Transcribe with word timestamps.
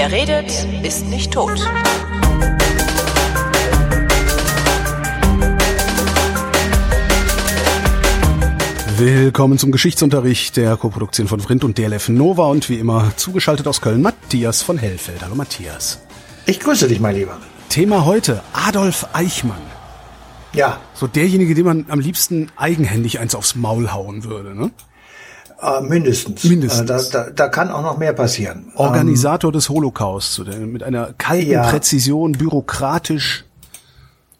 Wer 0.00 0.12
redet, 0.12 0.50
ist 0.82 1.04
nicht 1.08 1.30
tot. 1.30 1.60
Willkommen 8.96 9.58
zum 9.58 9.70
Geschichtsunterricht 9.70 10.56
der 10.56 10.78
Koproduktion 10.78 11.28
von 11.28 11.40
Vrindt 11.40 11.64
und 11.64 11.76
DLF 11.76 12.08
Nova 12.08 12.46
und 12.46 12.70
wie 12.70 12.76
immer 12.76 13.12
zugeschaltet 13.16 13.68
aus 13.68 13.82
Köln 13.82 14.00
Matthias 14.00 14.62
von 14.62 14.78
Hellfeld. 14.78 15.20
Hallo 15.20 15.34
Matthias. 15.34 16.00
Ich 16.46 16.60
grüße 16.60 16.88
dich, 16.88 16.98
mein 16.98 17.16
Lieber. 17.16 17.36
Thema 17.68 18.06
heute 18.06 18.42
Adolf 18.54 19.06
Eichmann. 19.12 19.60
Ja. 20.54 20.80
So 20.94 21.08
derjenige, 21.08 21.54
dem 21.54 21.66
man 21.66 21.84
am 21.90 22.00
liebsten 22.00 22.50
eigenhändig 22.56 23.18
eins 23.18 23.34
aufs 23.34 23.54
Maul 23.54 23.92
hauen 23.92 24.24
würde, 24.24 24.54
ne? 24.54 24.70
Äh, 25.62 25.80
mindestens. 25.82 26.44
Mindestens. 26.44 26.82
Äh, 26.82 27.12
da, 27.12 27.24
da, 27.24 27.30
da 27.30 27.48
kann 27.48 27.70
auch 27.70 27.82
noch 27.82 27.98
mehr 27.98 28.12
passieren. 28.12 28.72
Organisator 28.76 29.50
ähm, 29.50 29.54
des 29.54 29.68
Holocaust, 29.68 30.42
mit 30.46 30.82
einer 30.82 31.12
kalten 31.18 31.50
Ja. 31.50 31.62
Präzision, 31.68 32.32
bürokratisch. 32.32 33.44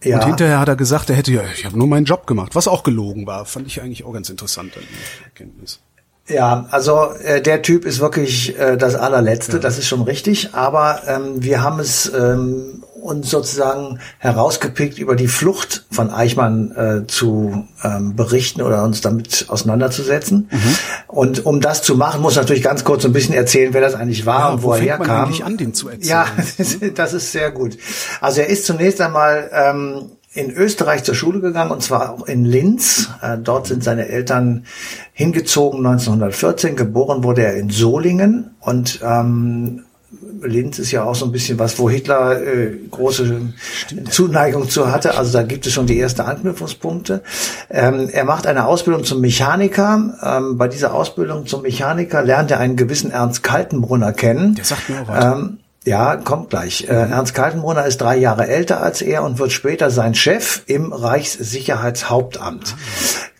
ja. 0.02 0.16
Und 0.18 0.26
hinterher 0.26 0.60
hat 0.60 0.68
er 0.68 0.76
gesagt, 0.76 1.10
er 1.10 1.16
hätte 1.16 1.32
ja, 1.32 1.42
ich 1.54 1.64
habe 1.64 1.78
nur 1.78 1.86
meinen 1.86 2.06
Job 2.06 2.26
gemacht, 2.26 2.54
was 2.54 2.68
auch 2.68 2.82
gelogen 2.82 3.26
war. 3.26 3.44
Fand 3.44 3.66
ich 3.66 3.82
eigentlich 3.82 4.04
auch 4.04 4.12
ganz 4.12 4.30
interessant 4.30 4.72
die 4.76 5.24
Erkenntnis. 5.24 5.80
Ja, 6.28 6.66
also 6.70 7.10
äh, 7.24 7.42
der 7.42 7.62
Typ 7.62 7.84
ist 7.84 7.98
wirklich 7.98 8.56
äh, 8.58 8.76
das 8.76 8.94
allerletzte, 8.94 9.58
das 9.58 9.78
ist 9.78 9.88
schon 9.88 10.02
richtig. 10.02 10.54
Aber 10.54 11.00
ähm, 11.08 11.42
wir 11.42 11.62
haben 11.62 11.80
es 11.80 12.10
ähm, 12.14 12.79
uns 13.00 13.30
sozusagen 13.30 13.98
herausgepickt, 14.18 14.98
über 14.98 15.16
die 15.16 15.28
Flucht 15.28 15.86
von 15.90 16.10
Eichmann 16.10 16.70
äh, 16.76 17.06
zu 17.06 17.66
ähm, 17.82 18.14
berichten 18.16 18.62
oder 18.62 18.84
uns 18.84 19.00
damit 19.00 19.46
auseinanderzusetzen. 19.48 20.48
Mhm. 20.50 20.76
Und 21.06 21.46
um 21.46 21.60
das 21.60 21.82
zu 21.82 21.96
machen, 21.96 22.20
muss 22.22 22.32
ich 22.34 22.38
natürlich 22.38 22.62
ganz 22.62 22.84
kurz 22.84 23.04
ein 23.04 23.12
bisschen 23.12 23.34
erzählen, 23.34 23.72
wer 23.74 23.80
das 23.80 23.94
eigentlich 23.94 24.26
war 24.26 24.40
Ja, 24.40 24.48
und 24.50 24.62
wo 24.62 24.68
wo 24.68 24.74
er 24.74 24.80
herkam. 24.80 25.24
eigentlich 25.26 25.44
an, 25.44 25.56
den 25.56 25.74
zu 25.74 25.88
erzählen? 25.88 26.08
Ja, 26.08 26.26
das 26.94 27.12
ist 27.14 27.32
sehr 27.32 27.50
gut. 27.50 27.76
Also 28.20 28.40
er 28.40 28.48
ist 28.48 28.66
zunächst 28.66 29.00
einmal 29.00 29.50
ähm, 29.52 30.12
in 30.32 30.50
Österreich 30.52 31.02
zur 31.02 31.14
Schule 31.16 31.40
gegangen 31.40 31.72
und 31.72 31.82
zwar 31.82 32.10
auch 32.14 32.26
in 32.26 32.44
Linz. 32.44 33.08
Äh, 33.20 33.38
dort 33.38 33.66
sind 33.66 33.82
seine 33.82 34.08
Eltern 34.08 34.64
hingezogen 35.12 35.84
1914. 35.84 36.76
Geboren 36.76 37.24
wurde 37.24 37.42
er 37.44 37.54
in 37.56 37.70
Solingen 37.70 38.54
und 38.60 39.00
ähm, 39.02 39.84
Linz 40.42 40.78
ist 40.78 40.90
ja 40.90 41.04
auch 41.04 41.14
so 41.14 41.24
ein 41.24 41.32
bisschen 41.32 41.58
was, 41.58 41.78
wo 41.78 41.88
Hitler 41.88 42.42
äh, 42.42 42.76
große 42.90 43.40
Zuneigung 44.10 44.68
zu 44.68 44.90
hatte. 44.90 45.16
Also 45.16 45.32
da 45.32 45.42
gibt 45.44 45.66
es 45.66 45.72
schon 45.72 45.86
die 45.86 46.00
ersten 46.00 46.22
Anknüpfungspunkte. 46.22 47.22
Ähm, 47.70 48.08
er 48.12 48.24
macht 48.24 48.46
eine 48.46 48.66
Ausbildung 48.66 49.04
zum 49.04 49.20
Mechaniker. 49.20 50.14
Ähm, 50.22 50.58
bei 50.58 50.66
dieser 50.66 50.94
Ausbildung 50.94 51.46
zum 51.46 51.62
Mechaniker 51.62 52.22
lernt 52.22 52.50
er 52.50 52.58
einen 52.58 52.76
gewissen 52.76 53.10
Ernst 53.12 53.42
Kaltenbrunner 53.42 54.12
kennen. 54.12 54.56
Der 54.56 54.64
sagt 54.64 54.88
mir 54.88 55.02
auch 55.02 55.08
was. 55.08 55.24
Ähm, 55.24 55.58
ja, 55.84 56.16
kommt 56.16 56.50
gleich. 56.50 56.84
Äh, 56.88 56.92
Ernst 56.92 57.34
Kaltenbrunner 57.34 57.86
ist 57.86 58.00
drei 58.00 58.16
Jahre 58.16 58.48
älter 58.48 58.82
als 58.82 59.02
er 59.02 59.22
und 59.22 59.38
wird 59.38 59.52
später 59.52 59.90
sein 59.90 60.14
Chef 60.14 60.62
im 60.66 60.92
Reichssicherheitshauptamt. 60.92 62.74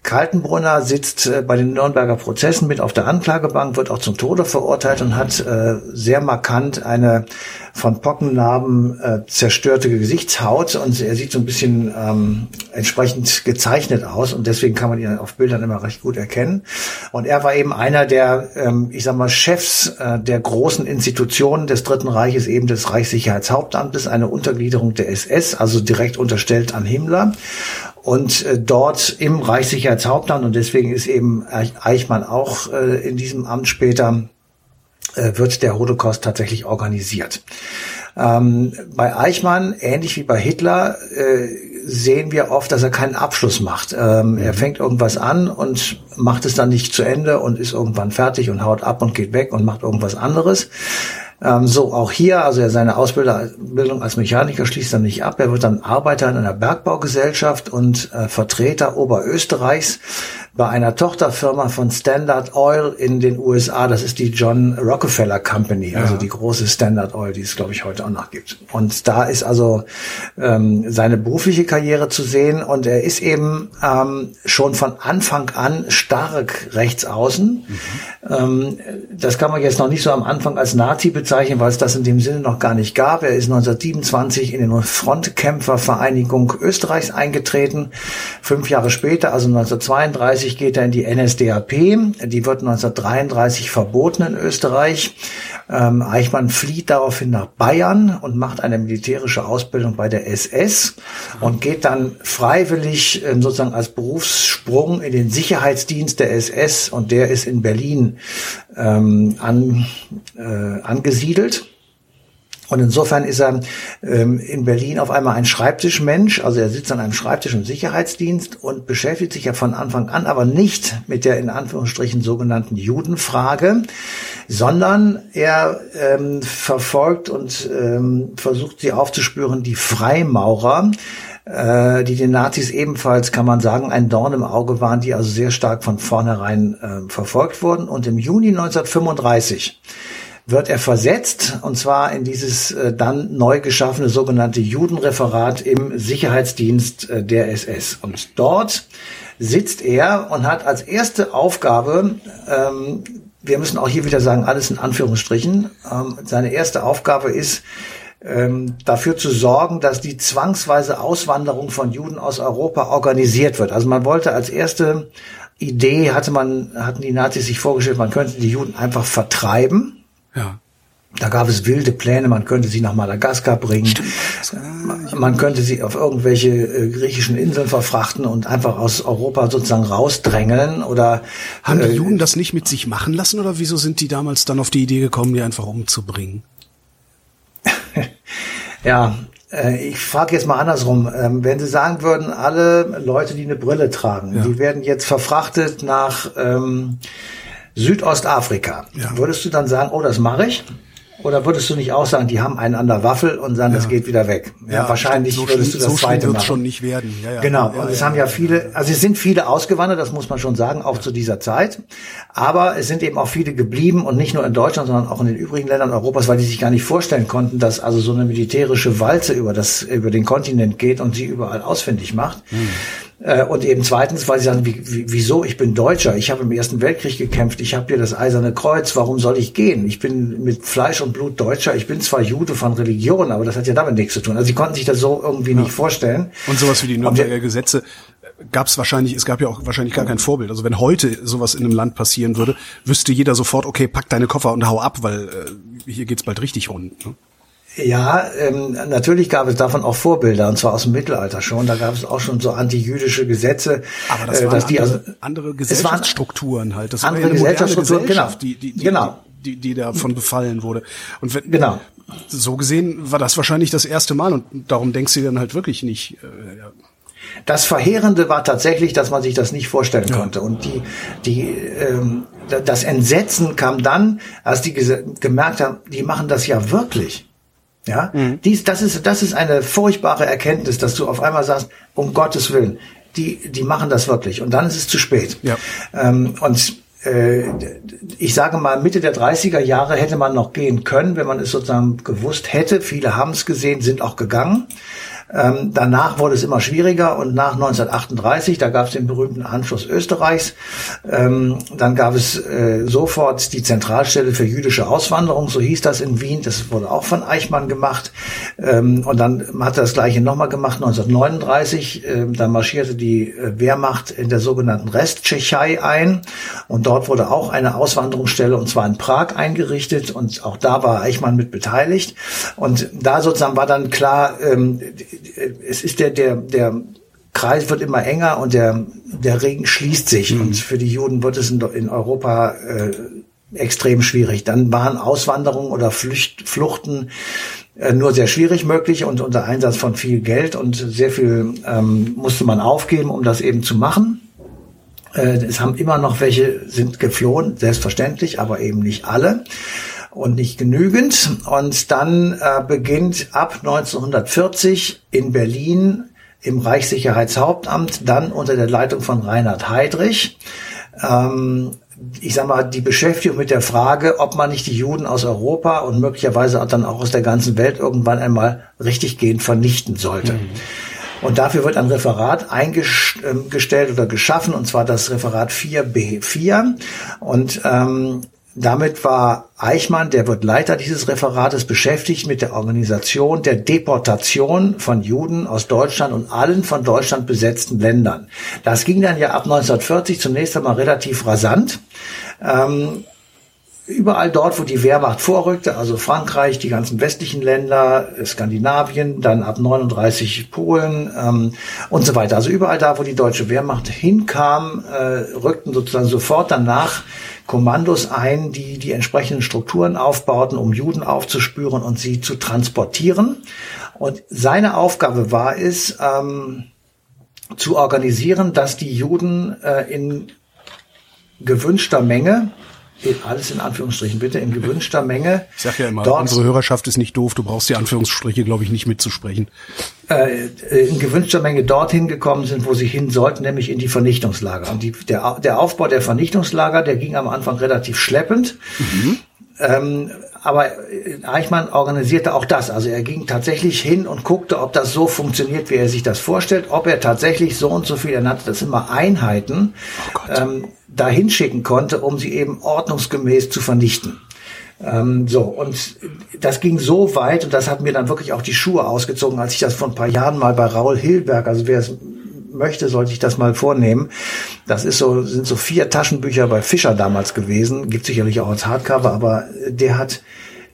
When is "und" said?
5.02-5.16, 10.74-11.00, 14.32-14.46, 17.12-17.26, 28.02-28.44, 30.44-30.54, 45.48-46.00, 47.40-47.58, 48.50-48.64, 49.02-49.14, 49.52-49.64, 57.70-58.12, 68.72-69.06, 72.62-72.86, 98.20-98.36, 101.40-101.60, 106.88-107.12, 112.70-112.80, 118.62-118.86, 127.28-127.68, 137.88-138.06, 141.62-141.76, 148.00-148.38, 150.30-150.46, 178.24-178.46, 203.36-203.54, 207.82-207.90, 214.06-214.16, 221.02-221.14, 223.50-223.66, 231.02-231.12, 236.46-236.58, 244.52-244.66, 250.48-250.58, 261.20-261.32, 264.32-264.44, 270.40-270.64, 284.42-284.50, 286.40-286.76, 297.18-297.34, 309.06-309.20, 316.66-316.86, 318.56-318.68, 320.10-320.44, 322.56-322.90, 328.38-328.54, 330.38-330.56, 339.04-339.20, 340.56-340.76, 350.10-350.34, 351.46-351.90, 365.80-366.00, 371.20-371.36, 374.54-374.66, 377.20-377.60, 386.12-386.32, 401.90-402.04, 411.82-411.98, 413.98-414.22, 434.70-434.82, 444.06-444.24, 447.68-447.86, 455.42-455.76, 457.44-457.52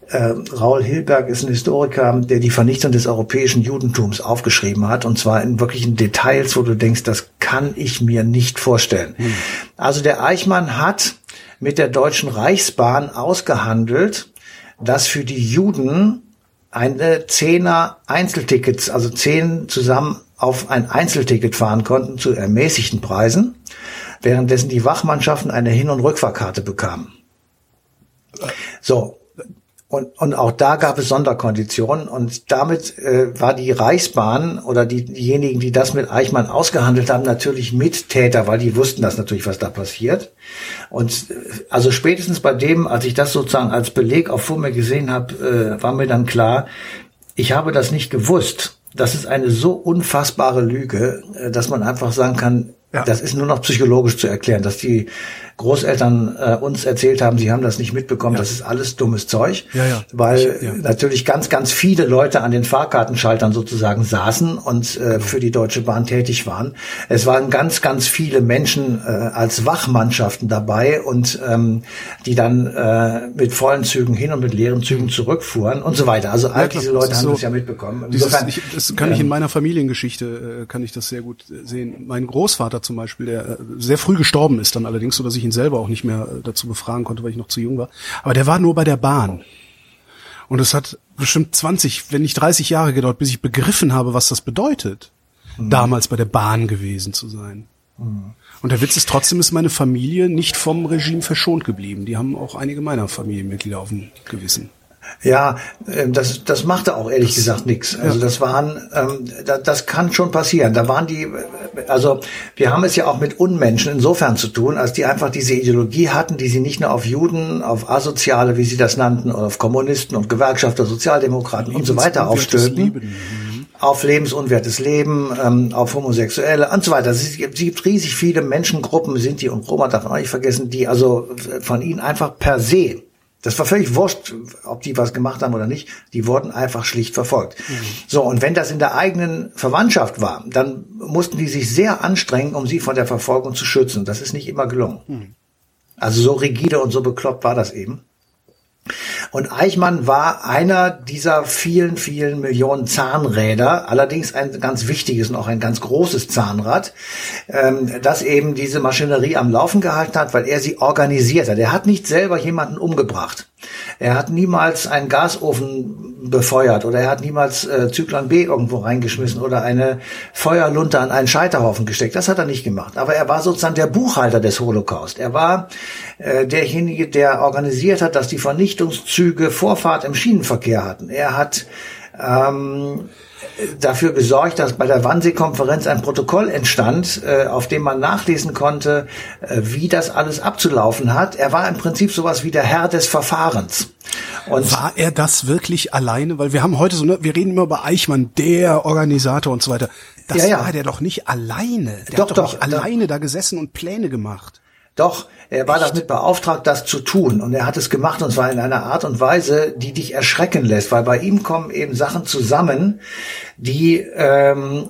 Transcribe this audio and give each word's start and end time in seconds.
äh, 0.08 0.34
Raul 0.52 0.84
Hilberg 0.84 1.28
ist 1.28 1.42
ein 1.42 1.48
Historiker, 1.48 2.20
der 2.20 2.38
die 2.38 2.50
Vernichtung 2.50 2.92
des 2.92 3.06
europäischen 3.06 3.62
Judentums 3.62 4.20
aufgeschrieben 4.20 4.88
hat, 4.88 5.04
und 5.04 5.18
zwar 5.18 5.42
in 5.42 5.58
wirklichen 5.58 5.96
Details, 5.96 6.56
wo 6.56 6.62
du 6.62 6.74
denkst, 6.74 7.02
das 7.02 7.30
kann 7.40 7.72
ich 7.76 8.00
mir 8.00 8.22
nicht 8.22 8.60
vorstellen. 8.60 9.16
Also 9.76 10.02
der 10.02 10.22
Eichmann 10.22 10.78
hat 10.78 11.16
mit 11.58 11.78
der 11.78 11.88
Deutschen 11.88 12.28
Reichsbahn 12.28 13.10
ausgehandelt, 13.10 14.30
dass 14.80 15.06
für 15.06 15.24
die 15.24 15.44
Juden 15.44 16.22
eine 16.70 17.26
Zehner 17.26 17.98
Einzeltickets, 18.06 18.90
also 18.90 19.08
zehn 19.08 19.68
zusammen 19.68 20.20
auf 20.36 20.70
ein 20.70 20.90
Einzelticket 20.90 21.56
fahren 21.56 21.84
konnten 21.84 22.18
zu 22.18 22.32
ermäßigten 22.32 23.00
Preisen, 23.00 23.54
währenddessen 24.22 24.68
die 24.68 24.84
Wachmannschaften 24.84 25.50
eine 25.50 25.70
Hin- 25.70 25.90
und 25.90 26.00
Rückfahrkarte 26.00 26.62
bekamen. 26.62 27.12
So. 28.80 29.18
Und, 29.88 30.18
und 30.18 30.34
auch 30.34 30.50
da 30.50 30.74
gab 30.74 30.98
es 30.98 31.08
Sonderkonditionen 31.08 32.08
und 32.08 32.50
damit 32.50 32.98
äh, 32.98 33.40
war 33.40 33.54
die 33.54 33.70
Reichsbahn 33.70 34.58
oder 34.58 34.84
die, 34.84 35.04
diejenigen, 35.04 35.60
die 35.60 35.70
das 35.70 35.94
mit 35.94 36.10
Eichmann 36.10 36.48
ausgehandelt 36.48 37.08
haben, 37.08 37.22
natürlich 37.22 37.72
Mittäter, 37.72 38.48
weil 38.48 38.58
die 38.58 38.74
wussten 38.74 39.00
das 39.00 39.16
natürlich, 39.16 39.46
was 39.46 39.58
da 39.58 39.70
passiert. 39.70 40.32
Und 40.90 41.30
äh, 41.30 41.34
also 41.70 41.92
spätestens 41.92 42.40
bei 42.40 42.52
dem, 42.52 42.88
als 42.88 43.04
ich 43.04 43.14
das 43.14 43.32
sozusagen 43.32 43.70
als 43.70 43.90
Beleg 43.90 44.28
auch 44.28 44.40
vor 44.40 44.58
mir 44.58 44.72
gesehen 44.72 45.08
habe, 45.08 45.78
äh, 45.78 45.80
war 45.80 45.92
mir 45.92 46.08
dann 46.08 46.26
klar, 46.26 46.66
ich 47.36 47.52
habe 47.52 47.70
das 47.70 47.92
nicht 47.92 48.10
gewusst. 48.10 48.75
Das 48.96 49.14
ist 49.14 49.26
eine 49.26 49.50
so 49.50 49.72
unfassbare 49.72 50.62
Lüge, 50.62 51.22
äh, 51.34 51.50
dass 51.50 51.68
man 51.68 51.82
einfach 51.82 52.12
sagen 52.12 52.36
kann, 52.36 52.74
ja. 52.96 53.04
das 53.04 53.20
ist 53.20 53.34
nur 53.34 53.46
noch 53.46 53.62
psychologisch 53.62 54.16
zu 54.16 54.26
erklären, 54.26 54.62
dass 54.62 54.78
die 54.78 55.06
Großeltern 55.56 56.36
äh, 56.38 56.56
uns 56.56 56.84
erzählt 56.84 57.22
haben, 57.22 57.38
sie 57.38 57.50
haben 57.50 57.62
das 57.62 57.78
nicht 57.78 57.94
mitbekommen, 57.94 58.34
ja. 58.34 58.40
das 58.40 58.50
ist 58.50 58.60
alles 58.60 58.96
dummes 58.96 59.26
Zeug, 59.26 59.64
ja, 59.72 59.86
ja. 59.86 60.04
weil 60.12 60.58
ich, 60.60 60.82
natürlich 60.82 61.24
ganz, 61.24 61.48
ganz 61.48 61.72
viele 61.72 62.04
Leute 62.04 62.42
an 62.42 62.50
den 62.50 62.62
Fahrkartenschaltern 62.62 63.52
sozusagen 63.52 64.04
saßen 64.04 64.58
und 64.58 64.96
äh, 64.96 64.98
genau. 64.98 65.18
für 65.20 65.40
die 65.40 65.50
Deutsche 65.50 65.80
Bahn 65.80 66.04
tätig 66.04 66.46
waren. 66.46 66.74
Es 67.08 67.24
waren 67.24 67.48
ganz, 67.48 67.80
ganz 67.80 68.06
viele 68.06 68.42
Menschen 68.42 69.00
äh, 69.02 69.08
als 69.08 69.64
Wachmannschaften 69.64 70.46
dabei 70.48 71.00
und 71.00 71.40
ähm, 71.48 71.84
die 72.26 72.34
dann 72.34 72.66
äh, 72.66 73.28
mit 73.34 73.54
vollen 73.54 73.84
Zügen 73.84 74.14
hin 74.14 74.34
und 74.34 74.40
mit 74.40 74.52
leeren 74.52 74.82
Zügen 74.82 75.08
zurückfuhren 75.08 75.80
und 75.80 75.96
so 75.96 76.06
weiter. 76.06 76.32
Also 76.32 76.48
all 76.48 76.68
diese 76.68 76.90
Leute 76.90 77.14
haben 77.14 77.22
so, 77.22 77.32
das 77.32 77.40
ja 77.40 77.50
mitbekommen. 77.50 78.10
Dieses, 78.10 78.34
ich, 78.46 78.60
das 78.74 78.94
kann 78.94 79.10
ich 79.10 79.20
in 79.20 79.24
ähm, 79.24 79.30
meiner 79.30 79.48
Familiengeschichte, 79.48 80.60
äh, 80.62 80.66
kann 80.66 80.82
ich 80.82 80.92
das 80.92 81.08
sehr 81.08 81.22
gut 81.22 81.44
sehen. 81.48 82.04
Mein 82.06 82.26
Großvater 82.26 82.82
zum 82.86 82.96
Beispiel, 82.96 83.26
der 83.26 83.46
äh, 83.46 83.56
sehr 83.76 83.98
früh 83.98 84.16
gestorben 84.16 84.58
ist 84.58 84.74
dann 84.76 84.86
allerdings, 84.86 85.16
so 85.16 85.24
dass 85.24 85.36
ich 85.36 85.44
ihn 85.44 85.52
selber 85.52 85.78
auch 85.78 85.88
nicht 85.88 86.04
mehr 86.04 86.28
äh, 86.28 86.42
dazu 86.42 86.66
befragen 86.66 87.04
konnte, 87.04 87.22
weil 87.22 87.30
ich 87.30 87.36
noch 87.36 87.48
zu 87.48 87.60
jung 87.60 87.76
war. 87.76 87.90
Aber 88.22 88.32
der 88.32 88.46
war 88.46 88.58
nur 88.58 88.74
bei 88.74 88.84
der 88.84 88.96
Bahn. 88.96 89.42
Und 90.48 90.60
es 90.60 90.74
hat 90.74 90.98
bestimmt 91.16 91.54
20, 91.54 92.12
wenn 92.12 92.22
nicht 92.22 92.34
30 92.34 92.70
Jahre 92.70 92.92
gedauert, 92.92 93.18
bis 93.18 93.30
ich 93.30 93.42
begriffen 93.42 93.92
habe, 93.92 94.14
was 94.14 94.28
das 94.28 94.40
bedeutet, 94.40 95.10
mhm. 95.58 95.70
damals 95.70 96.08
bei 96.08 96.16
der 96.16 96.24
Bahn 96.24 96.68
gewesen 96.68 97.12
zu 97.12 97.28
sein. 97.28 97.66
Mhm. 97.98 98.32
Und 98.62 98.70
der 98.70 98.80
Witz 98.80 98.96
ist 98.96 99.08
trotzdem, 99.08 99.40
ist 99.40 99.52
meine 99.52 99.70
Familie 99.70 100.28
nicht 100.28 100.56
vom 100.56 100.86
Regime 100.86 101.22
verschont 101.22 101.64
geblieben. 101.64 102.06
Die 102.06 102.16
haben 102.16 102.36
auch 102.36 102.54
einige 102.54 102.80
meiner 102.80 103.08
Familienmitglieder 103.08 103.78
auf 103.78 103.88
dem 103.90 104.08
Gewissen. 104.24 104.70
Ja, 105.22 105.56
ähm, 105.90 106.12
das, 106.12 106.44
das 106.44 106.64
machte 106.64 106.96
auch 106.96 107.10
ehrlich 107.10 107.34
gesagt 107.34 107.66
nichts. 107.66 107.98
Also 107.98 108.20
das 108.20 108.40
waren, 108.40 108.88
ähm, 108.94 109.24
das, 109.44 109.62
das 109.62 109.86
kann 109.86 110.12
schon 110.12 110.30
passieren. 110.30 110.74
Da 110.74 110.88
waren 110.88 111.06
die, 111.06 111.26
also 111.88 112.20
wir 112.54 112.72
haben 112.72 112.84
es 112.84 112.96
ja 112.96 113.06
auch 113.06 113.18
mit 113.18 113.40
Unmenschen 113.40 113.92
insofern 113.92 114.36
zu 114.36 114.48
tun, 114.48 114.76
als 114.76 114.92
die 114.92 115.04
einfach 115.04 115.30
diese 115.30 115.54
Ideologie 115.54 116.10
hatten, 116.10 116.36
die 116.36 116.48
sie 116.48 116.60
nicht 116.60 116.80
nur 116.80 116.92
auf 116.92 117.06
Juden, 117.06 117.62
auf 117.62 117.90
Asoziale, 117.90 118.56
wie 118.56 118.64
sie 118.64 118.76
das 118.76 118.96
nannten, 118.96 119.32
oder 119.32 119.46
auf 119.46 119.58
Kommunisten 119.58 120.16
und 120.16 120.28
Gewerkschafter, 120.28 120.84
Sozialdemokraten 120.84 121.74
und 121.74 121.86
so 121.86 121.96
weiter 121.96 122.28
aufstülpen. 122.28 122.84
Mhm. 122.84 123.66
Auf 123.78 124.04
lebensunwertes 124.04 124.78
Leben, 124.78 125.36
ähm, 125.44 125.74
auf 125.74 125.94
Homosexuelle 125.94 126.70
und 126.70 126.82
so 126.82 126.92
weiter. 126.92 127.10
Es 127.10 127.36
gibt 127.36 127.84
riesig 127.84 128.14
viele 128.14 128.40
Menschengruppen, 128.40 129.18
sind 129.18 129.42
die 129.42 129.50
und 129.50 129.68
Roma 129.68 129.88
darf 129.88 130.04
man 130.04 130.12
auch 130.12 130.16
nicht 130.16 130.30
vergessen, 130.30 130.70
die 130.70 130.88
also 130.88 131.28
von 131.60 131.82
ihnen 131.82 132.00
einfach 132.00 132.38
per 132.38 132.58
se 132.58 133.02
das 133.46 133.60
war 133.60 133.64
völlig 133.64 133.94
wurscht, 133.94 134.34
ob 134.64 134.82
die 134.82 134.96
was 134.96 135.14
gemacht 135.14 135.40
haben 135.40 135.54
oder 135.54 135.68
nicht. 135.68 135.88
Die 136.12 136.26
wurden 136.26 136.50
einfach 136.50 136.84
schlicht 136.84 137.14
verfolgt. 137.14 137.56
Mhm. 137.68 137.74
So, 138.08 138.24
und 138.24 138.42
wenn 138.42 138.54
das 138.54 138.72
in 138.72 138.80
der 138.80 138.96
eigenen 138.96 139.52
Verwandtschaft 139.54 140.20
war, 140.20 140.44
dann 140.48 140.84
mussten 140.98 141.38
die 141.38 141.46
sich 141.46 141.72
sehr 141.72 142.02
anstrengen, 142.02 142.56
um 142.56 142.66
sie 142.66 142.80
von 142.80 142.96
der 142.96 143.06
Verfolgung 143.06 143.54
zu 143.54 143.64
schützen. 143.64 144.04
Das 144.04 144.20
ist 144.20 144.32
nicht 144.32 144.48
immer 144.48 144.66
gelungen. 144.66 144.98
Mhm. 145.06 145.34
Also 145.96 146.22
so 146.22 146.32
rigide 146.32 146.80
und 146.80 146.90
so 146.90 147.02
bekloppt 147.02 147.44
war 147.44 147.54
das 147.54 147.70
eben. 147.70 148.02
Und 149.30 149.52
Eichmann 149.52 150.06
war 150.06 150.44
einer 150.44 150.90
dieser 150.90 151.44
vielen, 151.44 151.96
vielen 151.96 152.40
Millionen 152.40 152.86
Zahnräder, 152.86 153.88
allerdings 153.88 154.34
ein 154.34 154.60
ganz 154.60 154.88
wichtiges 154.88 155.30
und 155.30 155.36
auch 155.36 155.48
ein 155.48 155.60
ganz 155.60 155.80
großes 155.80 156.28
Zahnrad, 156.28 156.92
ähm, 157.48 157.90
das 158.02 158.22
eben 158.22 158.54
diese 158.54 158.80
Maschinerie 158.80 159.36
am 159.36 159.50
Laufen 159.50 159.80
gehalten 159.80 160.18
hat, 160.18 160.34
weil 160.34 160.46
er 160.46 160.60
sie 160.60 160.78
organisiert 160.78 161.48
hat. 161.48 161.58
Er 161.58 161.72
hat 161.72 161.86
nicht 161.86 162.06
selber 162.06 162.38
jemanden 162.38 162.78
umgebracht. 162.78 163.46
Er 163.98 164.14
hat 164.14 164.30
niemals 164.30 164.86
einen 164.86 165.08
Gasofen 165.08 166.30
befeuert 166.30 166.84
oder 166.84 167.00
er 167.00 167.10
hat 167.10 167.20
niemals 167.20 167.64
äh, 167.66 167.90
Zyklon 167.90 168.28
B 168.28 168.42
irgendwo 168.42 168.78
reingeschmissen 168.78 169.40
oder 169.40 169.62
eine 169.62 170.00
Feuerlunte 170.32 171.00
an 171.00 171.10
einen 171.10 171.28
Scheiterhaufen 171.28 171.86
gesteckt. 171.86 172.14
Das 172.14 172.28
hat 172.28 172.38
er 172.38 172.44
nicht 172.44 172.64
gemacht. 172.64 172.98
Aber 172.98 173.14
er 173.14 173.28
war 173.28 173.42
sozusagen 173.42 173.74
der 173.74 173.86
Buchhalter 173.86 174.40
des 174.40 174.60
Holocaust. 174.60 175.18
Er 175.18 175.32
war 175.32 175.68
äh, 176.18 176.46
derjenige, 176.46 177.08
der 177.08 177.40
organisiert 177.40 178.02
hat, 178.02 178.16
dass 178.16 178.28
die 178.28 178.38
Vernichtungszüge 179.16 179.50
Vorfahrt 179.50 180.04
im 180.04 180.14
Schienenverkehr 180.14 180.84
hatten. 180.84 181.08
Er 181.08 181.36
hat 181.36 181.66
ähm, 182.18 183.08
dafür 183.80 184.12
gesorgt, 184.12 184.58
dass 184.58 184.74
bei 184.74 184.86
der 184.86 185.04
Wannsee-Konferenz 185.04 185.86
ein 185.86 186.02
Protokoll 186.02 186.50
entstand, 186.50 187.22
äh, 187.24 187.46
auf 187.46 187.68
dem 187.68 187.82
man 187.82 188.00
nachlesen 188.00 188.52
konnte, 188.54 189.06
äh, 189.40 189.60
wie 189.62 189.88
das 189.88 190.10
alles 190.10 190.40
abzulaufen 190.40 191.14
hat. 191.14 191.36
Er 191.36 191.52
war 191.52 191.68
im 191.68 191.76
Prinzip 191.76 192.12
sowas 192.12 192.44
wie 192.44 192.50
der 192.50 192.62
Herr 192.62 192.88
des 192.88 193.06
Verfahrens. 193.06 193.88
Und 194.46 194.70
war 194.72 194.92
er 194.96 195.10
das 195.10 195.46
wirklich 195.46 195.92
alleine? 195.92 196.38
Weil 196.38 196.52
wir 196.52 196.62
haben 196.62 196.78
heute 196.78 196.96
so, 196.96 197.04
ne, 197.04 197.18
wir 197.20 197.34
reden 197.34 197.50
immer 197.50 197.62
über 197.62 197.84
Eichmann, 197.84 198.30
der 198.38 198.84
Organisator 198.84 199.52
und 199.52 199.62
so 199.62 199.70
weiter. 199.70 199.88
Das 200.28 200.38
ja, 200.38 200.46
ja. 200.46 200.60
war 200.60 200.72
der 200.72 200.82
doch 200.82 201.00
nicht 201.00 201.28
alleine. 201.28 202.04
Der 202.08 202.16
doch, 202.16 202.30
hat 202.30 202.30
doch, 202.30 202.34
doch 202.36 202.52
nicht 202.52 202.62
alleine 202.62 203.06
da 203.06 203.18
gesessen 203.18 203.58
und 203.58 203.72
Pläne 203.72 204.08
gemacht. 204.08 204.60
Doch, 204.96 205.26
er 205.50 205.68
war 205.68 205.76
Echt? 205.76 205.90
damit 205.90 206.06
beauftragt, 206.08 206.66
das 206.66 206.84
zu 206.84 207.00
tun. 207.00 207.40
Und 207.40 207.54
er 207.54 207.66
hat 207.66 207.76
es 207.76 207.90
gemacht 207.90 208.22
und 208.22 208.32
zwar 208.32 208.50
in 208.50 208.58
einer 208.58 208.84
Art 208.84 209.04
und 209.04 209.20
Weise, 209.20 209.74
die 209.76 209.92
dich 209.92 210.14
erschrecken 210.14 210.64
lässt, 210.64 210.90
weil 210.90 211.04
bei 211.04 211.18
ihm 211.18 211.42
kommen 211.42 211.70
eben 211.70 211.94
Sachen 211.94 212.24
zusammen, 212.24 213.00
die 213.56 213.98
ähm, 214.00 214.88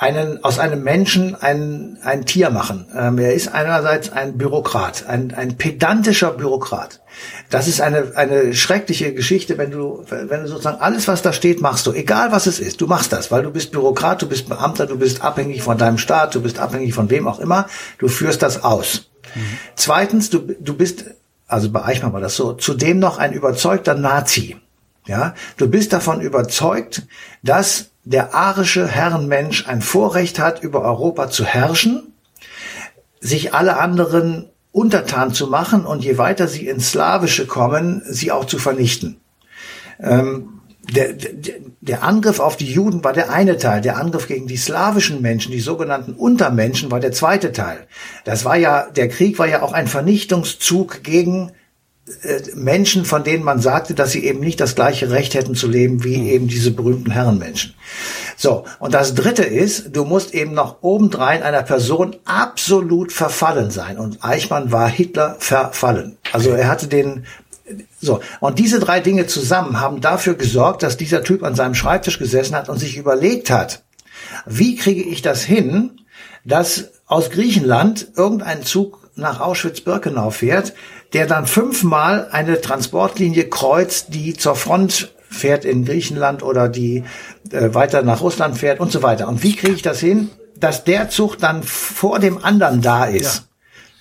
einen 0.00 0.42
aus 0.42 0.58
einem 0.58 0.82
Menschen 0.82 1.34
ein, 1.34 1.98
ein 2.02 2.24
Tier 2.24 2.48
machen. 2.48 2.86
Ähm, 2.96 3.18
er 3.18 3.34
ist 3.34 3.48
einerseits 3.48 4.10
ein 4.10 4.38
Bürokrat, 4.38 5.04
ein, 5.06 5.34
ein 5.34 5.58
pedantischer 5.58 6.30
Bürokrat. 6.30 7.02
Das 7.50 7.68
ist 7.68 7.82
eine, 7.82 8.12
eine 8.14 8.54
schreckliche 8.54 9.12
Geschichte, 9.12 9.58
wenn 9.58 9.70
du, 9.70 10.02
wenn 10.08 10.42
du 10.42 10.48
sozusagen 10.48 10.80
alles, 10.80 11.06
was 11.06 11.20
da 11.20 11.34
steht, 11.34 11.60
machst 11.60 11.86
du, 11.86 11.92
egal 11.92 12.32
was 12.32 12.46
es 12.46 12.60
ist, 12.60 12.80
du 12.80 12.86
machst 12.86 13.12
das, 13.12 13.30
weil 13.30 13.42
du 13.42 13.50
bist 13.50 13.72
Bürokrat, 13.72 14.22
du 14.22 14.26
bist 14.26 14.48
Beamter, 14.48 14.86
du 14.86 14.96
bist 14.98 15.22
abhängig 15.22 15.62
von 15.62 15.76
deinem 15.76 15.98
Staat, 15.98 16.34
du 16.34 16.40
bist 16.40 16.58
abhängig 16.58 16.94
von 16.94 17.10
wem 17.10 17.28
auch 17.28 17.38
immer, 17.38 17.66
du 17.98 18.08
führst 18.08 18.42
das 18.42 18.64
aus. 18.64 19.09
Mhm. 19.34 19.58
Zweitens, 19.76 20.30
du, 20.30 20.38
du 20.38 20.74
bist, 20.74 21.04
also 21.46 21.70
bei 21.70 21.84
Eichmann 21.84 22.12
war 22.12 22.20
das 22.20 22.36
so, 22.36 22.52
zudem 22.52 22.98
noch 22.98 23.18
ein 23.18 23.32
überzeugter 23.32 23.94
Nazi. 23.94 24.56
Ja, 25.06 25.34
du 25.56 25.68
bist 25.68 25.92
davon 25.92 26.20
überzeugt, 26.20 27.06
dass 27.42 27.90
der 28.04 28.34
arische 28.34 28.86
Herrenmensch 28.86 29.66
ein 29.66 29.82
Vorrecht 29.82 30.38
hat, 30.38 30.62
über 30.62 30.82
Europa 30.82 31.30
zu 31.30 31.44
herrschen, 31.44 32.14
sich 33.20 33.54
alle 33.54 33.78
anderen 33.78 34.48
untertan 34.72 35.34
zu 35.34 35.48
machen 35.48 35.84
und 35.84 36.04
je 36.04 36.16
weiter 36.18 36.48
sie 36.48 36.66
ins 36.66 36.90
Slawische 36.90 37.46
kommen, 37.46 38.02
sie 38.06 38.30
auch 38.30 38.44
zu 38.44 38.58
vernichten. 38.58 39.20
Ähm, 39.98 40.59
der, 40.90 41.12
der, 41.12 41.54
der 41.80 42.02
Angriff 42.02 42.40
auf 42.40 42.56
die 42.56 42.70
Juden 42.70 43.02
war 43.04 43.12
der 43.12 43.30
eine 43.30 43.56
Teil, 43.56 43.80
der 43.80 43.96
Angriff 43.96 44.26
gegen 44.26 44.46
die 44.46 44.56
slawischen 44.56 45.22
Menschen, 45.22 45.52
die 45.52 45.60
sogenannten 45.60 46.12
Untermenschen, 46.12 46.90
war 46.90 47.00
der 47.00 47.12
zweite 47.12 47.52
Teil. 47.52 47.86
Das 48.24 48.44
war 48.44 48.56
ja, 48.56 48.88
der 48.90 49.08
Krieg 49.08 49.38
war 49.38 49.48
ja 49.48 49.62
auch 49.62 49.72
ein 49.72 49.86
Vernichtungszug 49.86 51.02
gegen 51.02 51.52
äh, 52.22 52.40
Menschen, 52.54 53.04
von 53.04 53.24
denen 53.24 53.44
man 53.44 53.60
sagte, 53.60 53.94
dass 53.94 54.12
sie 54.12 54.24
eben 54.24 54.40
nicht 54.40 54.60
das 54.60 54.74
gleiche 54.74 55.10
Recht 55.10 55.34
hätten 55.34 55.54
zu 55.54 55.68
leben 55.68 56.02
wie 56.04 56.16
hm. 56.16 56.26
eben 56.26 56.48
diese 56.48 56.70
berühmten 56.70 57.10
Herrenmenschen. 57.10 57.74
So, 58.36 58.64
und 58.78 58.94
das 58.94 59.14
dritte 59.14 59.44
ist, 59.44 59.94
du 59.94 60.04
musst 60.04 60.34
eben 60.34 60.54
noch 60.54 60.82
obendrein 60.82 61.42
einer 61.42 61.62
Person 61.62 62.16
absolut 62.24 63.12
verfallen 63.12 63.70
sein. 63.70 63.98
Und 63.98 64.24
Eichmann 64.24 64.72
war 64.72 64.88
Hitler 64.88 65.36
verfallen. 65.38 66.16
Also 66.32 66.50
er 66.50 66.68
hatte 66.68 66.88
den 66.88 67.26
so, 68.00 68.20
und 68.40 68.58
diese 68.58 68.80
drei 68.80 69.00
Dinge 69.00 69.26
zusammen 69.26 69.80
haben 69.80 70.00
dafür 70.00 70.34
gesorgt, 70.34 70.82
dass 70.82 70.96
dieser 70.96 71.22
Typ 71.22 71.42
an 71.42 71.54
seinem 71.54 71.74
Schreibtisch 71.74 72.18
gesessen 72.18 72.54
hat 72.54 72.68
und 72.68 72.78
sich 72.78 72.96
überlegt 72.96 73.50
hat, 73.50 73.82
wie 74.46 74.76
kriege 74.76 75.02
ich 75.02 75.22
das 75.22 75.42
hin, 75.42 76.00
dass 76.44 76.90
aus 77.06 77.30
Griechenland 77.30 78.08
irgendein 78.16 78.62
Zug 78.62 79.10
nach 79.16 79.40
Auschwitz-Birkenau 79.40 80.30
fährt, 80.30 80.72
der 81.12 81.26
dann 81.26 81.46
fünfmal 81.46 82.28
eine 82.30 82.60
Transportlinie 82.60 83.48
kreuzt, 83.48 84.06
die 84.10 84.34
zur 84.34 84.56
Front 84.56 85.12
fährt 85.28 85.64
in 85.64 85.84
Griechenland 85.84 86.42
oder 86.42 86.68
die 86.68 87.04
äh, 87.50 87.74
weiter 87.74 88.02
nach 88.02 88.20
Russland 88.20 88.56
fährt 88.56 88.80
und 88.80 88.90
so 88.90 89.02
weiter. 89.02 89.28
Und 89.28 89.42
wie 89.42 89.54
kriege 89.54 89.74
ich 89.74 89.82
das 89.82 90.00
hin, 90.00 90.30
dass 90.56 90.84
der 90.84 91.08
Zug 91.08 91.36
dann 91.38 91.62
vor 91.62 92.18
dem 92.18 92.42
anderen 92.44 92.82
da 92.82 93.04
ist? 93.04 93.36
Ja. 93.36 93.42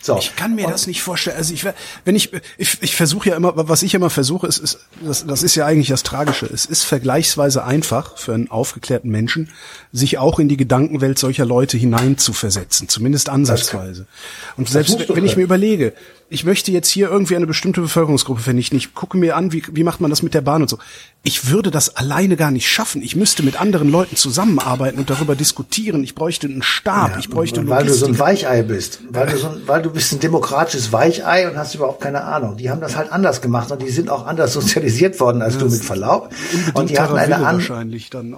So. 0.01 0.17
Ich 0.17 0.35
kann 0.35 0.55
mir 0.55 0.65
und 0.65 0.71
das 0.71 0.87
nicht 0.87 1.01
vorstellen. 1.01 1.35
Also 1.35 1.53
ich, 1.53 1.65
wenn 2.05 2.15
ich, 2.15 2.31
ich, 2.57 2.81
ich 2.81 2.95
versuche 2.95 3.29
ja 3.29 3.35
immer, 3.35 3.53
was 3.55 3.83
ich 3.83 3.93
immer 3.93 4.09
versuche, 4.09 4.47
ist, 4.47 4.57
ist 4.57 4.79
das, 5.01 5.25
das 5.25 5.43
ist 5.43 5.55
ja 5.55 5.65
eigentlich 5.65 5.89
das 5.89 6.03
Tragische. 6.03 6.45
Es 6.45 6.65
ist 6.65 6.83
vergleichsweise 6.83 7.65
einfach 7.65 8.17
für 8.17 8.33
einen 8.33 8.49
aufgeklärten 8.49 9.09
Menschen, 9.09 9.49
sich 9.91 10.17
auch 10.17 10.39
in 10.39 10.47
die 10.47 10.57
Gedankenwelt 10.57 11.19
solcher 11.19 11.45
Leute 11.45 11.77
hineinzuversetzen, 11.77 12.87
zumindest 12.87 13.27
ansatzweise. 13.27 14.07
Und 14.55 14.69
selbst 14.69 14.97
wenn 15.09 15.25
ich 15.25 15.35
mir 15.35 15.43
überlege, 15.43 15.93
ich 16.31 16.43
möchte 16.43 16.71
jetzt 16.71 16.89
hier 16.89 17.09
irgendwie 17.09 17.35
eine 17.35 17.47
bestimmte 17.47 17.81
Bevölkerungsgruppe 17.81 18.41
vernichten. 18.41 18.77
Ich 18.77 18.93
gucke 18.93 19.17
mir 19.17 19.35
an, 19.35 19.51
wie, 19.51 19.63
wie 19.71 19.83
macht 19.83 19.99
man 19.99 20.11
das 20.11 20.21
mit 20.21 20.35
der 20.35 20.41
Bahn 20.41 20.61
und 20.61 20.69
so. 20.69 20.77
Ich 21.23 21.49
würde 21.49 21.71
das 21.71 21.95
alleine 21.95 22.37
gar 22.37 22.51
nicht 22.51 22.69
schaffen. 22.69 23.01
Ich 23.01 23.15
müsste 23.15 23.41
mit 23.41 23.59
anderen 23.59 23.89
Leuten 23.89 24.15
zusammenarbeiten 24.15 24.99
und 24.99 25.09
darüber 25.09 25.35
diskutieren. 25.35 26.03
Ich 26.03 26.13
bräuchte 26.13 26.47
einen 26.47 26.61
Stab, 26.61 27.11
Ja, 27.11 27.19
ich 27.19 27.29
bräuchte 27.29 27.67
weil 27.67 27.85
du 27.85 27.93
so 27.93 28.05
ein 28.05 28.11
Logistik. 28.11 28.19
Weichei 28.19 28.61
bist, 28.61 28.99
weil 29.09 29.27
du 29.27 29.37
so 29.37 29.47
ein, 29.47 29.61
weil 29.65 29.81
du 29.81 29.89
bist 29.89 30.13
ein 30.13 30.19
demokratisches 30.19 30.93
Weichei 30.93 31.49
und 31.49 31.57
hast 31.57 31.73
überhaupt 31.73 31.99
keine 31.99 32.23
Ahnung. 32.23 32.57
Die 32.57 32.69
haben 32.69 32.79
das 32.79 32.95
halt 32.95 33.11
anders 33.11 33.41
gemacht 33.41 33.71
und 33.71 33.81
die 33.81 33.89
sind 33.89 34.09
auch 34.09 34.27
anders 34.27 34.53
sozialisiert 34.59 35.19
worden 35.19 35.41
als 35.41 35.57
du 35.57 35.65
mit 35.65 35.83
Verlaub. 35.83 36.29
Und 36.75 36.91
die 36.91 36.99
hatten 36.99 37.17
eine, 37.17 37.37
an, 37.37 37.61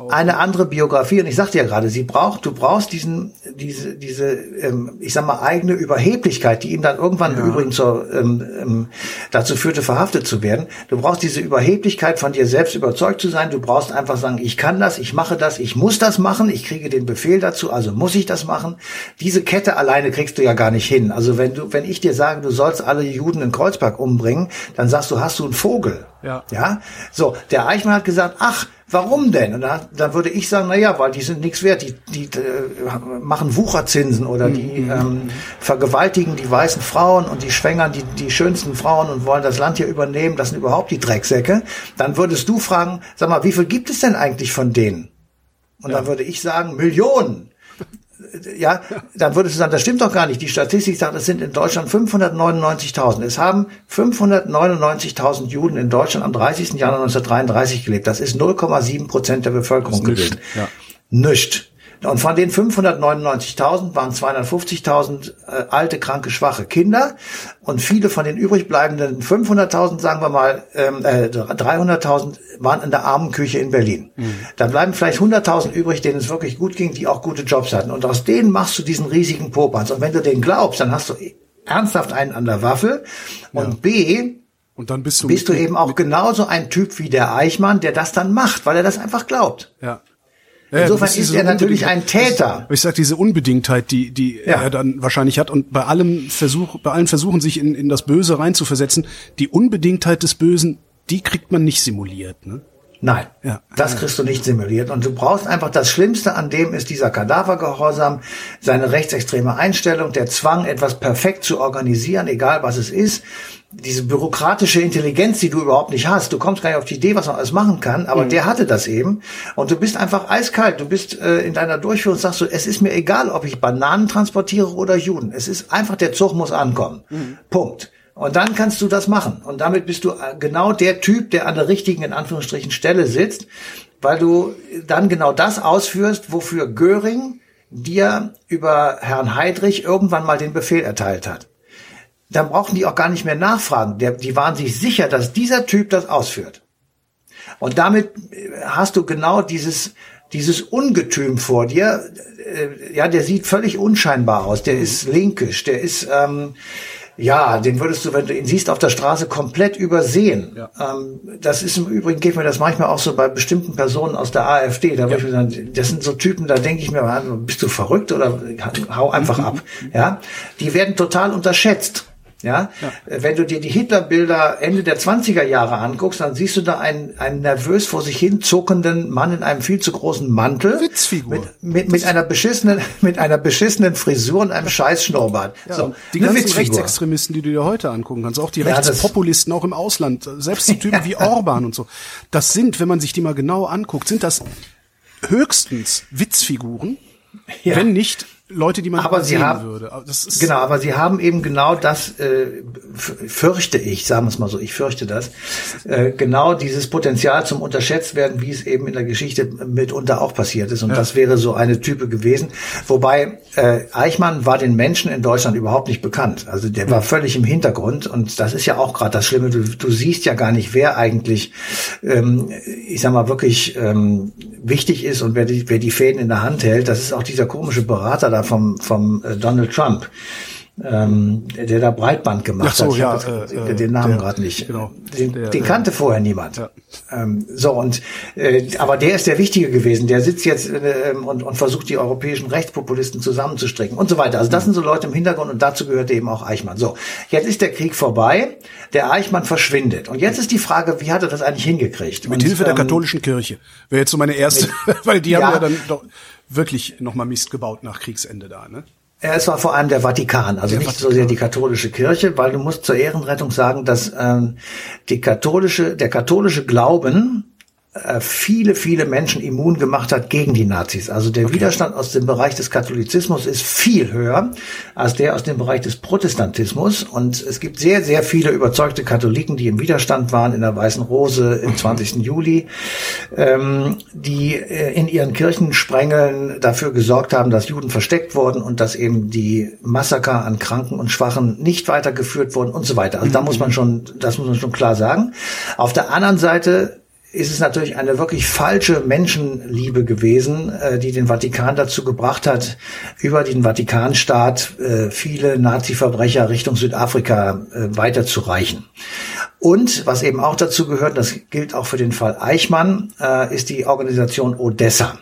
eine 0.10 0.38
andere 0.38 0.66
Biografie 0.66 1.20
und 1.20 1.28
ich 1.28 1.36
sagte 1.36 1.58
ja 1.58 1.66
gerade, 1.66 1.90
sie 1.90 2.04
braucht, 2.04 2.46
du 2.46 2.54
brauchst 2.54 2.94
diesen, 2.94 3.34
diese, 3.54 3.96
diese, 3.96 4.32
ähm, 4.32 4.94
ich 5.02 5.12
sag 5.14 5.26
mal 5.26 5.42
eigene 5.42 5.74
Überheblichkeit, 5.74 6.64
die 6.64 6.72
ihm 6.72 6.82
dann 6.82 6.98
irgendwann 6.98 7.38
im 7.38 7.46
Übrigen 7.46 7.72
zur, 7.82 8.14
ähm, 8.14 8.48
ähm, 8.60 8.88
dazu 9.32 9.56
führte, 9.56 9.82
verhaftet 9.82 10.28
zu 10.28 10.42
werden. 10.42 10.68
Du 10.88 11.02
brauchst 11.02 11.24
diese 11.24 11.40
Überheblichkeit, 11.40 12.20
von 12.20 12.32
dir 12.32 12.46
selbst 12.46 12.76
überzeugt 12.76 13.22
zu 13.22 13.30
sein. 13.30 13.50
Du 13.50 13.60
brauchst 13.60 13.92
einfach 13.92 14.18
sagen, 14.18 14.40
ich 14.42 14.58
kann 14.58 14.80
das, 14.80 15.00
ich 15.00 15.14
mache 15.14 15.36
das, 15.36 15.60
ich 15.60 15.76
muss 15.76 16.00
das 16.00 16.20
machen, 16.20 16.50
ich 16.50 16.64
kriege 16.64 16.90
den 16.90 17.06
Befehl 17.06 17.40
dazu, 17.40 17.72
also 17.72 17.92
muss 17.92 18.16
ich 18.16 18.26
das 18.26 18.46
machen. 18.46 18.76
Diese 19.20 19.42
Kette 19.42 19.78
alleine 19.78 20.12
kriegst 20.12 20.38
du 20.38 20.44
ja 20.44 20.54
gar 20.54 20.72
nicht 20.72 20.88
hin. 20.88 21.12
Also 21.12 21.38
wenn 21.38 21.54
du, 21.54 21.74
wenn 21.74 21.86
ich 21.86 22.00
dir 22.00 22.14
sage, 22.14 22.42
du 22.42 22.52
sollst 22.52 22.84
alle 22.84 23.04
Juden 23.04 23.42
in 23.42 23.52
Kreuzberg 23.52 24.00
umbringen, 24.00 24.50
dann 24.76 24.90
sagst 24.90 25.12
du, 25.12 25.20
hast 25.20 25.40
du 25.40 25.46
einen 25.46 25.54
Vogel. 25.54 26.06
Ja. 26.24 26.44
Ja. 26.52 26.82
So, 27.12 27.36
der 27.50 27.68
Eichmann 27.68 27.96
hat 27.96 28.06
gesagt, 28.06 28.36
ach, 28.40 28.68
warum 28.92 29.32
denn? 29.32 29.54
Und 29.54 29.62
dann, 29.62 29.88
dann 29.96 30.14
würde 30.14 30.30
ich 30.30 30.50
sagen, 30.50 30.68
na 30.68 30.76
ja, 30.76 30.98
weil 31.00 31.12
die 31.12 31.22
sind 31.22 31.42
nichts 31.42 31.64
wert, 31.64 31.82
die, 31.82 31.96
die 32.10 32.26
äh, 32.38 33.20
machen 33.22 33.56
Wucherzinsen 33.56 34.26
oder 34.26 34.50
die 34.50 34.88
ähm, 34.90 35.30
vergewaltigen 35.60 36.36
die 36.36 36.50
weißen 36.50 36.82
Frauen 36.82 37.26
und 37.26 37.44
die 37.44 37.52
schwängern 37.52 37.92
die, 37.92 38.04
die 38.04 38.32
schönsten 38.32 38.76
Frauen 38.76 39.10
und 39.10 39.26
wollen 39.26 39.44
das 39.44 39.58
Land 39.58 39.78
hier 39.78 39.88
übernehmen, 39.88 40.36
das 40.36 40.50
sind 40.50 40.60
überhaupt 40.60 40.92
die 40.92 41.00
Drecksäcke. 41.00 41.64
Dann 41.98 42.18
würdest 42.18 42.48
du 42.50 42.60
fragen, 42.60 43.02
sag 43.16 43.30
mal, 43.30 43.44
wie 43.44 43.52
viel 43.52 43.66
gibt 43.66 43.90
es 43.90 44.02
denn 44.02 44.16
eigentlich 44.16 44.52
von 44.52 44.74
denen? 44.74 45.10
Und 45.82 45.92
dann 45.92 46.06
würde 46.06 46.24
ich 46.24 46.42
sagen, 46.42 46.76
Millionen. 46.76 47.51
Ja, 48.58 48.82
dann 49.16 49.36
würdest 49.36 49.56
du 49.56 49.60
sagen, 49.60 49.72
das 49.72 49.82
stimmt 49.82 50.02
doch 50.02 50.14
gar 50.14 50.28
nicht. 50.28 50.42
Die 50.42 50.48
Statistik 50.48 50.98
sagt, 50.98 51.16
es 51.16 51.26
sind 51.26 51.42
in 51.42 51.52
Deutschland 51.52 51.90
599.000. 51.90 53.24
Es 53.24 53.38
haben 53.38 53.68
599.000 53.90 55.48
Juden 55.48 55.78
in 55.78 55.90
Deutschland 55.90 56.26
am 56.26 56.34
30. 56.34 56.74
Januar 56.74 57.02
1933 57.02 57.86
gelebt. 57.86 58.08
Das 58.08 58.20
ist 58.20 58.40
0,7 58.40 59.08
Prozent 59.08 59.46
der 59.46 59.52
Bevölkerung 59.52 60.04
gewesen. 60.04 60.40
ja. 60.56 60.68
Nischt. 61.10 61.71
Und 62.04 62.18
von 62.20 62.36
den 62.36 62.50
599.000 62.50 63.94
waren 63.96 64.12
250.000 64.12 65.34
äh, 65.48 65.66
alte, 65.70 66.00
kranke, 66.00 66.32
schwache 66.32 66.66
Kinder. 66.66 67.16
Und 67.62 67.80
viele 67.80 68.10
von 68.10 68.26
den 68.26 68.38
übrig 68.38 68.68
bleibenden 68.68 69.22
500.000, 69.22 70.00
sagen 70.00 70.22
wir 70.22 70.30
mal, 70.30 70.64
ähm, 70.74 71.06
äh, 71.06 71.28
300.000 71.28 72.40
waren 72.60 72.82
in 72.82 72.90
der 72.90 73.06
Armenküche 73.06 73.60
in 73.60 73.70
Berlin. 73.70 74.12
Da 74.56 74.68
bleiben 74.68 74.94
vielleicht 74.94 75.20
100.000 75.20 75.72
übrig, 75.74 76.02
denen 76.02 76.18
es 76.18 76.30
wirklich 76.30 76.58
gut 76.58 76.76
ging, 76.76 76.94
die 76.94 77.06
auch 77.06 77.22
gute 77.22 77.44
Jobs 77.44 77.72
hatten. 77.72 77.92
Und 77.92 78.04
aus 78.04 78.24
denen 78.24 78.52
machst 78.52 78.80
du 78.80 78.84
diesen 78.84 79.06
riesigen 79.06 79.52
Popanz. 79.52 79.92
Und 79.92 80.02
wenn 80.02 80.14
du 80.14 80.22
den 80.22 80.42
glaubst, 80.42 80.80
dann 80.80 80.92
hast 80.92 81.10
du 81.10 81.16
ernsthaft 81.66 82.14
einen 82.14 82.32
an 82.32 82.46
der 82.46 82.64
Waffel. 82.64 83.04
Und 83.54 83.82
B, 83.84 84.38
Und 84.74 84.90
dann 84.90 85.04
bist 85.04 85.22
du 85.22 85.28
bist 85.28 85.50
du 85.50 85.54
eben 85.54 85.78
auch 85.78 85.94
genauso 85.94 86.48
ein 86.48 86.72
Typ 86.72 86.98
wie 86.98 87.10
der 87.10 87.36
Eichmann, 87.36 87.80
der 87.80 87.92
das 87.92 88.12
dann 88.12 88.34
macht, 88.34 88.66
weil 88.66 88.78
er 88.78 88.84
das 88.84 88.98
einfach 88.98 89.28
glaubt. 89.28 89.76
Ja. 89.82 90.02
Insofern 90.72 91.08
das 91.08 91.18
ist 91.18 91.34
er 91.34 91.44
natürlich 91.44 91.86
ein 91.86 92.06
Täter. 92.06 92.66
Ich 92.72 92.80
sag 92.80 92.96
diese 92.96 93.18
Unbedingtheit, 93.18 93.92
die 93.92 94.12
die 94.12 94.40
Ja. 94.46 94.62
er 94.62 94.70
dann 94.70 95.02
wahrscheinlich 95.02 95.38
hat 95.38 95.52
und 95.52 95.72
bei 95.72 95.84
allem 95.84 96.30
Versuch, 96.30 96.80
bei 96.80 96.92
allen 96.92 97.08
Versuchen, 97.08 97.42
sich 97.42 97.60
in, 97.60 97.76
in 97.76 97.90
das 97.90 98.06
Böse 98.06 98.40
reinzuversetzen, 98.40 99.06
die 99.38 99.50
Unbedingtheit 99.50 100.24
des 100.24 100.36
Bösen, 100.36 100.78
die 101.10 101.22
kriegt 101.22 101.52
man 101.52 101.66
nicht 101.66 101.82
simuliert. 101.82 102.46
Ne? 102.46 102.62
Nein, 103.04 103.26
Ja. 103.42 103.62
das 103.76 103.98
kriegst 103.98 104.20
du 104.20 104.24
nicht 104.24 104.44
simuliert. 104.46 104.92
Und 104.92 105.04
du 105.04 105.12
brauchst 105.14 105.48
einfach, 105.48 105.72
das 105.72 105.90
Schlimmste 105.90 106.36
an 106.36 106.52
dem 106.52 106.74
ist 106.76 106.92
dieser 106.92 107.10
Kadavergehorsam, 107.10 108.22
seine 108.60 108.92
rechtsextreme 108.92 109.56
Einstellung, 109.56 110.12
der 110.12 110.28
Zwang, 110.28 110.66
etwas 110.66 111.00
perfekt 111.00 111.44
zu 111.44 111.60
organisieren, 111.60 112.28
egal 112.28 112.62
was 112.62 112.78
es 112.78 112.92
ist. 112.92 113.24
Diese 113.72 114.04
bürokratische 114.04 114.82
Intelligenz, 114.82 115.40
die 115.40 115.50
du 115.50 115.62
überhaupt 115.62 115.90
nicht 115.92 116.08
hast. 116.08 116.32
Du 116.32 116.38
kommst 116.38 116.62
gar 116.62 116.70
nicht 116.70 116.78
auf 116.78 116.86
die 116.86 116.96
Idee, 116.96 117.16
was 117.16 117.26
man 117.26 117.38
alles 117.38 117.54
machen 117.54 117.80
kann, 117.80 118.06
aber 118.06 118.26
der 118.26 118.46
hatte 118.46 118.66
das 118.66 118.86
eben. 118.86 119.22
Und 119.56 119.72
du 119.72 119.78
bist 119.78 119.98
einfach 119.98 120.30
eiskalt. 120.30 120.80
Du 120.80 120.86
bist 120.88 121.20
äh, 121.20 121.40
in 121.40 121.54
deiner 121.54 121.80
Durchführung, 121.80 122.20
sagst 122.20 122.42
du, 122.42 122.46
es 122.46 122.68
ist 122.68 122.82
mir 122.82 122.94
egal, 122.94 123.30
ob 123.30 123.46
ich 123.46 123.60
Bananen 123.62 124.08
transportiere 124.08 124.76
oder 124.76 124.96
Juden. 124.96 125.32
Es 125.34 125.48
ist 125.48 125.72
einfach, 125.74 125.96
der 125.96 126.12
Zug 126.12 126.34
muss 126.36 126.52
ankommen. 126.52 127.04
Punkt. 127.50 127.92
Und 128.14 128.36
dann 128.36 128.56
kannst 128.56 128.82
du 128.82 128.88
das 128.88 129.08
machen. 129.08 129.42
Und 129.44 129.62
damit 129.62 129.86
bist 129.86 130.04
du 130.04 130.12
äh, 130.12 130.36
genau 130.40 130.74
der 130.74 131.02
Typ, 131.02 131.32
der 131.32 131.48
an 131.48 131.56
der 131.56 131.68
richtigen, 131.68 132.04
in 132.04 132.14
Anführungsstrichen, 132.14 132.72
Stelle 132.72 133.08
sitzt, 133.08 133.48
weil 134.02 134.20
du 134.20 134.56
dann 134.86 135.10
genau 135.10 135.32
das 135.32 135.62
ausführst, 135.62 136.32
wofür 136.32 136.68
Göring 136.68 137.40
dir 137.70 138.34
über 138.48 138.98
Herrn 139.02 139.36
Heydrich 139.36 139.84
irgendwann 139.84 140.26
mal 140.26 140.38
den 140.38 140.54
Befehl 140.54 140.82
erteilt 140.82 141.26
hat. 141.26 141.48
Dann 142.30 142.50
brauchten 142.50 142.76
die 142.76 142.86
auch 142.86 142.96
gar 142.96 143.10
nicht 143.10 143.26
mehr 143.26 143.36
nachfragen. 143.36 143.98
Der, 143.98 144.12
die 144.12 144.36
waren 144.36 144.56
sich 144.56 144.80
sicher, 144.80 145.08
dass 145.08 145.34
dieser 145.34 145.66
Typ 145.66 145.90
das 145.90 146.08
ausführt. 146.08 146.64
Und 147.60 147.78
damit 147.78 148.12
äh, 148.32 148.62
hast 148.66 148.96
du 148.96 149.06
genau 149.06 149.42
dieses, 149.42 149.94
dieses 150.34 150.62
Ungetüm 150.62 151.38
vor 151.38 151.66
dir. 151.66 152.12
Äh, 152.46 152.94
Ja, 152.94 153.08
der 153.08 153.24
sieht 153.24 153.48
völlig 153.48 153.78
unscheinbar 153.78 154.46
aus. 154.46 154.64
Der 154.64 154.80
ist 154.80 155.08
linkisch. 155.08 155.64
Der 155.64 155.82
ist, 155.82 156.08
ähm, 156.12 156.56
ja, 157.18 157.60
den 157.60 157.80
würdest 157.80 158.06
du, 158.06 158.14
wenn 158.14 158.26
du 158.26 158.34
ihn 158.34 158.46
siehst 158.46 158.70
auf 158.70 158.80
der 158.80 158.90
Straße, 158.90 159.28
komplett 159.28 159.76
übersehen. 159.76 160.56
Ja. 160.56 160.70
Ähm, 160.80 161.20
das 161.40 161.64
ist 161.64 161.78
im 161.78 161.88
Übrigen, 161.88 162.20
geht 162.20 162.36
mir 162.36 162.44
das 162.44 162.60
manchmal 162.60 162.90
auch 162.90 163.00
so 163.00 163.16
bei 163.16 163.28
bestimmten 163.28 163.76
Personen 163.76 164.16
aus 164.16 164.32
der 164.32 164.48
AfD. 164.50 164.96
Da 164.96 165.04
würde 165.04 165.18
ich 165.18 165.24
mir 165.24 165.32
sagen, 165.32 165.70
das 165.74 165.90
sind 165.90 166.04
so 166.04 166.14
Typen, 166.14 166.48
da 166.48 166.56
denke 166.56 166.82
ich 166.84 166.92
mir, 166.92 167.02
bist 167.46 167.62
du 167.62 167.68
verrückt 167.68 168.12
oder 168.12 168.40
hau 168.96 169.12
einfach 169.12 169.40
ab. 169.40 169.62
Ja, 169.94 170.20
die 170.60 170.74
werden 170.74 170.96
total 170.96 171.34
unterschätzt. 171.34 172.11
Ja? 172.44 172.72
Äh, 173.06 173.22
wenn 173.24 173.36
du 173.36 173.46
dir 173.46 173.60
die 173.60 173.70
Hitlerbilder 173.70 174.62
Ende 174.62 174.84
der 174.84 175.00
20er 175.00 175.44
Jahre 175.44 175.78
anguckst, 175.78 176.20
dann 176.20 176.36
siehst 176.36 176.58
du 176.58 176.62
da 176.62 176.80
einen, 176.80 177.18
einen 177.20 177.42
nervös 177.42 177.86
vor 177.88 178.02
sich 178.02 178.18
hin 178.18 178.42
zuckenden 178.42 179.10
Mann 179.10 179.34
in 179.34 179.44
einem 179.44 179.62
viel 179.62 179.80
zu 179.80 179.92
großen 179.92 180.30
Mantel. 180.30 180.80
Witzfigur. 180.82 181.32
Mit, 181.36 181.64
mit, 181.64 181.92
mit 181.92 182.06
einer 182.06 182.24
beschissenen, 182.24 182.82
mit 183.02 183.18
einer 183.20 183.38
beschissenen 183.38 183.96
Frisur 183.96 184.42
und 184.42 184.52
einem 184.52 184.70
scheiß 184.70 185.04
Schnurrbart. 185.04 185.56
so, 185.70 185.94
Die 186.14 186.20
ganzen 186.20 186.36
Witzfigur. 186.38 186.60
Rechtsextremisten, 186.60 187.34
die 187.34 187.42
du 187.42 187.50
dir 187.52 187.64
heute 187.64 187.90
angucken 187.90 188.24
kannst, 188.24 188.40
auch 188.40 188.50
die 188.52 188.62
Ja, 188.62 188.76
Rechtspopulisten 188.76 189.54
auch 189.54 189.64
im 189.64 189.74
Ausland, 189.74 190.28
selbst 190.40 190.68
so 190.68 190.74
Typen 190.74 191.00
wie 191.06 191.16
Orban 191.16 191.66
und 191.66 191.76
so, 191.76 191.88
das 192.32 192.54
sind, 192.54 192.80
wenn 192.80 192.88
man 192.88 193.00
sich 193.00 193.14
die 193.14 193.22
mal 193.22 193.34
genau 193.36 193.66
anguckt, 193.66 194.08
sind 194.08 194.24
das 194.24 194.42
höchstens 195.28 196.04
Witzfiguren, 196.12 196.98
Ja. 197.64 197.76
wenn 197.76 197.94
nicht 197.94 198.26
Leute, 198.54 198.82
die 198.82 198.90
man 198.90 199.02
Aber 199.02 199.22
sie 199.24 199.32
sehen 199.36 199.44
haben- 199.44 199.64
würde. 199.64 199.90
Genau, 200.40 200.56
aber 200.56 200.80
sie 200.80 200.94
haben 200.94 201.20
eben 201.20 201.42
genau 201.42 201.76
das, 201.76 202.20
äh, 202.20 202.48
fürchte 202.96 203.78
ich, 203.78 204.06
sagen 204.06 204.26
wir 204.26 204.30
es 204.30 204.40
mal 204.40 204.50
so, 204.50 204.60
ich 204.60 204.74
fürchte 204.74 205.06
das, 205.06 205.32
äh, 205.86 206.12
genau 206.12 206.54
dieses 206.54 206.90
Potenzial 206.90 207.46
zum 207.46 207.62
unterschätzt 207.62 208.16
werden, 208.16 208.42
wie 208.42 208.52
es 208.52 208.66
eben 208.66 208.88
in 208.88 208.94
der 208.94 209.04
Geschichte 209.04 209.46
mitunter 209.66 210.22
auch 210.22 210.34
passiert 210.34 210.72
ist. 210.72 210.84
Und 210.84 210.92
das 210.96 211.16
wäre 211.16 211.38
so 211.38 211.54
eine 211.54 211.80
Type 211.82 212.08
gewesen. 212.08 212.50
Wobei 212.88 213.40
äh, 213.56 213.82
Eichmann 213.94 214.46
war 214.46 214.58
den 214.58 214.76
Menschen 214.76 215.12
in 215.12 215.22
Deutschland 215.22 215.56
überhaupt 215.58 215.88
nicht 215.88 216.02
bekannt. 216.02 216.48
Also 216.50 216.70
der 216.70 216.90
war 216.90 217.02
völlig 217.02 217.36
im 217.36 217.44
Hintergrund. 217.44 218.08
Und 218.08 218.40
das 218.40 218.54
ist 218.54 218.66
ja 218.66 218.78
auch 218.78 218.94
gerade 218.94 219.12
das 219.12 219.26
Schlimme. 219.26 219.50
Du, 219.50 219.60
du 219.64 219.92
siehst 219.92 220.26
ja 220.26 220.34
gar 220.34 220.52
nicht, 220.52 220.74
wer 220.74 220.98
eigentlich, 220.98 221.52
ähm, 222.04 222.50
ich 222.88 223.02
sag 223.02 223.14
mal, 223.14 223.28
wirklich 223.28 223.76
ähm, 223.78 224.32
wichtig 224.64 225.06
ist 225.06 225.22
und 225.22 225.36
wer 225.36 225.46
die, 225.46 225.70
wer 225.70 225.80
die 225.80 225.92
Fäden 225.92 226.20
in 226.22 226.28
der 226.28 226.42
Hand 226.44 226.64
hält. 226.64 226.88
Das 226.88 227.00
ist 227.00 227.14
auch 227.14 227.24
dieser 227.24 227.46
komische 227.46 227.82
Berater 227.82 228.30
da 228.30 228.41
Uh, 228.42 228.44
vom, 228.44 228.78
vom 228.78 229.24
äh, 229.24 229.32
uh, 229.32 229.36
Donald 229.36 229.72
Trump. 229.72 230.10
Ähm, 230.84 231.48
der, 231.56 231.66
der 231.66 231.80
da 231.80 231.92
Breitband 231.92 232.46
gemacht 232.46 232.70
Ach 232.72 232.76
so, 232.76 232.86
hat. 232.86 232.92
Ich 232.94 232.98
ja, 232.98 233.42
jetzt 233.42 233.54
äh, 233.54 233.76
den 233.76 233.92
Namen 233.92 234.14
der- 234.14 234.18
gerade 234.18 234.42
nicht. 234.42 234.66
genau. 234.68 234.92
Den, 235.18 235.34
Der, 235.34 235.50
den 235.50 235.64
äh, 235.64 235.68
kannte 235.68 235.92
vorher 235.92 236.20
niemand. 236.22 236.58
ja. 236.58 236.70
Ähm, 237.12 237.46
so 237.54 237.74
und 237.74 238.02
äh, 238.36 238.66
aber 238.78 238.98
der 238.98 239.14
ist 239.16 239.28
der 239.28 239.38
Wichtige 239.38 239.70
gewesen. 239.70 240.08
Der 240.08 240.22
sitzt 240.22 240.46
jetzt 240.46 240.70
äh, 240.70 241.14
und, 241.14 241.44
und 241.44 241.56
versucht 241.56 241.90
die 241.90 241.98
europäischen 241.98 242.48
Rechtspopulisten 242.48 243.22
zusammenzustricken 243.22 243.98
und 243.98 244.10
so 244.10 244.18
weiter. 244.18 244.40
Also 244.40 244.50
das 244.50 244.64
sind 244.64 244.74
so 244.74 244.82
Leute 244.82 245.08
im 245.08 245.14
Hintergrund 245.14 245.52
und 245.52 245.62
dazu 245.62 245.86
gehört 245.86 246.10
eben 246.10 246.30
auch 246.30 246.42
Eichmann. 246.48 246.78
So, 246.78 246.96
jetzt 247.30 247.48
ist 247.48 247.62
der 247.62 247.72
Krieg 247.74 247.94
vorbei. 247.94 248.58
Der 248.94 249.12
Eichmann 249.12 249.44
verschwindet 249.44 250.08
und 250.10 250.20
jetzt 250.20 250.40
ist 250.40 250.52
die 250.52 250.58
Frage, 250.58 251.00
wie 251.00 251.12
hat 251.12 251.22
er 251.22 251.30
das 251.30 251.42
eigentlich 251.42 251.66
hingekriegt? 251.66 252.24
mit 252.30 252.40
und, 252.40 252.44
Hilfe 252.44 252.64
der 252.64 252.72
ähm, 252.72 252.78
katholischen 252.78 253.22
Kirche. 253.22 253.58
Wäre 253.90 254.00
jetzt 254.02 254.12
so 254.12 254.18
meine 254.18 254.34
erste, 254.34 254.70
weil 255.04 255.22
die 255.22 255.32
Ja. 255.32 255.42
haben 255.42 255.54
ja 255.54 255.60
dann 255.60 255.78
doch 255.90 256.04
wirklich 256.50 256.96
nochmal 257.00 257.28
Mist 257.28 257.52
gebaut 257.52 257.84
nach 257.84 258.00
Kriegsende 258.00 258.50
da, 258.50 258.68
ne? 258.68 258.84
Ja, 259.24 259.36
es 259.36 259.48
war 259.48 259.58
vor 259.60 259.76
allem 259.76 259.88
der 259.88 260.02
Vatikan, 260.02 260.58
also 260.58 260.76
Der 260.76 260.80
nicht 260.80 260.98
so 260.98 261.08
Vatikan. 261.08 261.14
sehr 261.14 261.26
die 261.26 261.36
katholische 261.36 261.92
Kirche, 261.92 262.38
weil 262.38 262.52
du 262.52 262.60
musst 262.60 262.86
zur 262.86 262.96
Ehrenrettung 262.96 263.52
sagen, 263.52 263.86
dass 263.86 264.12
ähm, 264.18 264.58
die 265.10 265.22
katholische, 265.22 265.96
der 265.96 266.10
katholische 266.10 266.66
Glauben 266.66 267.51
viele, 268.22 268.74
viele 268.74 269.06
Menschen 269.06 269.42
immun 269.42 269.78
gemacht 269.78 270.14
hat 270.14 270.30
gegen 270.30 270.54
die 270.54 270.64
Nazis. 270.64 271.10
Also 271.10 271.30
der 271.30 271.48
okay. 271.48 271.56
Widerstand 271.56 271.94
aus 271.94 272.14
dem 272.14 272.26
Bereich 272.26 272.56
des 272.56 272.72
Katholizismus 272.72 273.46
ist 273.46 273.64
viel 273.64 274.14
höher 274.14 274.52
als 274.96 275.16
der 275.16 275.36
aus 275.36 275.44
dem 275.44 275.58
Bereich 275.58 275.82
des 275.82 275.98
Protestantismus. 275.98 277.04
Und 277.04 277.42
es 277.42 277.60
gibt 277.60 277.80
sehr, 277.80 278.02
sehr 278.02 278.24
viele 278.24 278.52
überzeugte 278.52 279.04
Katholiken, 279.04 279.58
die 279.58 279.68
im 279.68 279.82
Widerstand 279.82 280.32
waren 280.32 280.54
in 280.54 280.62
der 280.62 280.74
Weißen 280.74 281.04
Rose 281.04 281.56
im 281.56 281.76
20. 281.76 282.16
Juli, 282.24 282.68
ähm, 283.36 283.98
die 284.14 284.56
äh, 284.56 284.94
in 284.94 285.10
ihren 285.10 285.34
Kirchensprengeln 285.34 286.62
dafür 286.62 286.94
gesorgt 286.94 287.34
haben, 287.34 287.52
dass 287.52 287.68
Juden 287.68 287.90
versteckt 287.90 288.36
wurden 288.36 288.62
und 288.62 288.80
dass 288.80 288.96
eben 288.96 289.30
die 289.30 289.70
Massaker 289.82 290.46
an 290.46 290.60
Kranken 290.60 290.98
und 290.98 291.12
Schwachen 291.12 291.62
nicht 291.62 291.90
weitergeführt 291.90 292.56
wurden 292.56 292.72
und 292.72 292.86
so 292.86 292.96
weiter. 292.96 293.20
Also 293.20 293.34
da 293.34 293.42
muss 293.42 293.60
man 293.60 293.74
schon, 293.74 294.06
das 294.18 294.38
muss 294.38 294.48
man 294.48 294.56
schon 294.56 294.72
klar 294.72 294.96
sagen. 294.96 295.34
Auf 295.76 295.92
der 295.92 296.14
anderen 296.14 296.38
Seite 296.38 297.01
ist 297.34 297.52
es 297.52 297.60
natürlich 297.60 297.96
eine 297.96 298.18
wirklich 298.18 298.46
falsche 298.48 299.02
Menschenliebe 299.02 300.04
gewesen, 300.04 300.70
äh, 300.70 301.00
die 301.00 301.12
den 301.12 301.28
Vatikan 301.28 301.76
dazu 301.76 302.04
gebracht 302.04 302.46
hat, 302.46 302.78
über 303.22 303.44
den 303.44 303.64
Vatikanstaat 303.64 304.80
äh, 304.80 305.12
viele 305.12 305.58
Nazi-Verbrecher 305.58 306.50
Richtung 306.50 306.76
Südafrika 306.76 307.66
äh, 307.74 307.96
weiterzureichen. 307.96 308.86
Und 309.60 310.06
was 310.06 310.24
eben 310.24 310.40
auch 310.40 310.56
dazu 310.56 310.88
gehört, 310.88 311.18
das 311.18 311.36
gilt 311.50 311.74
auch 311.74 311.86
für 311.86 311.98
den 311.98 312.12
Fall 312.12 312.38
Eichmann, 312.40 313.14
äh, 313.20 313.54
ist 313.54 313.70
die 313.70 313.86
Organisation 313.86 314.56
Odessa. 314.56 315.20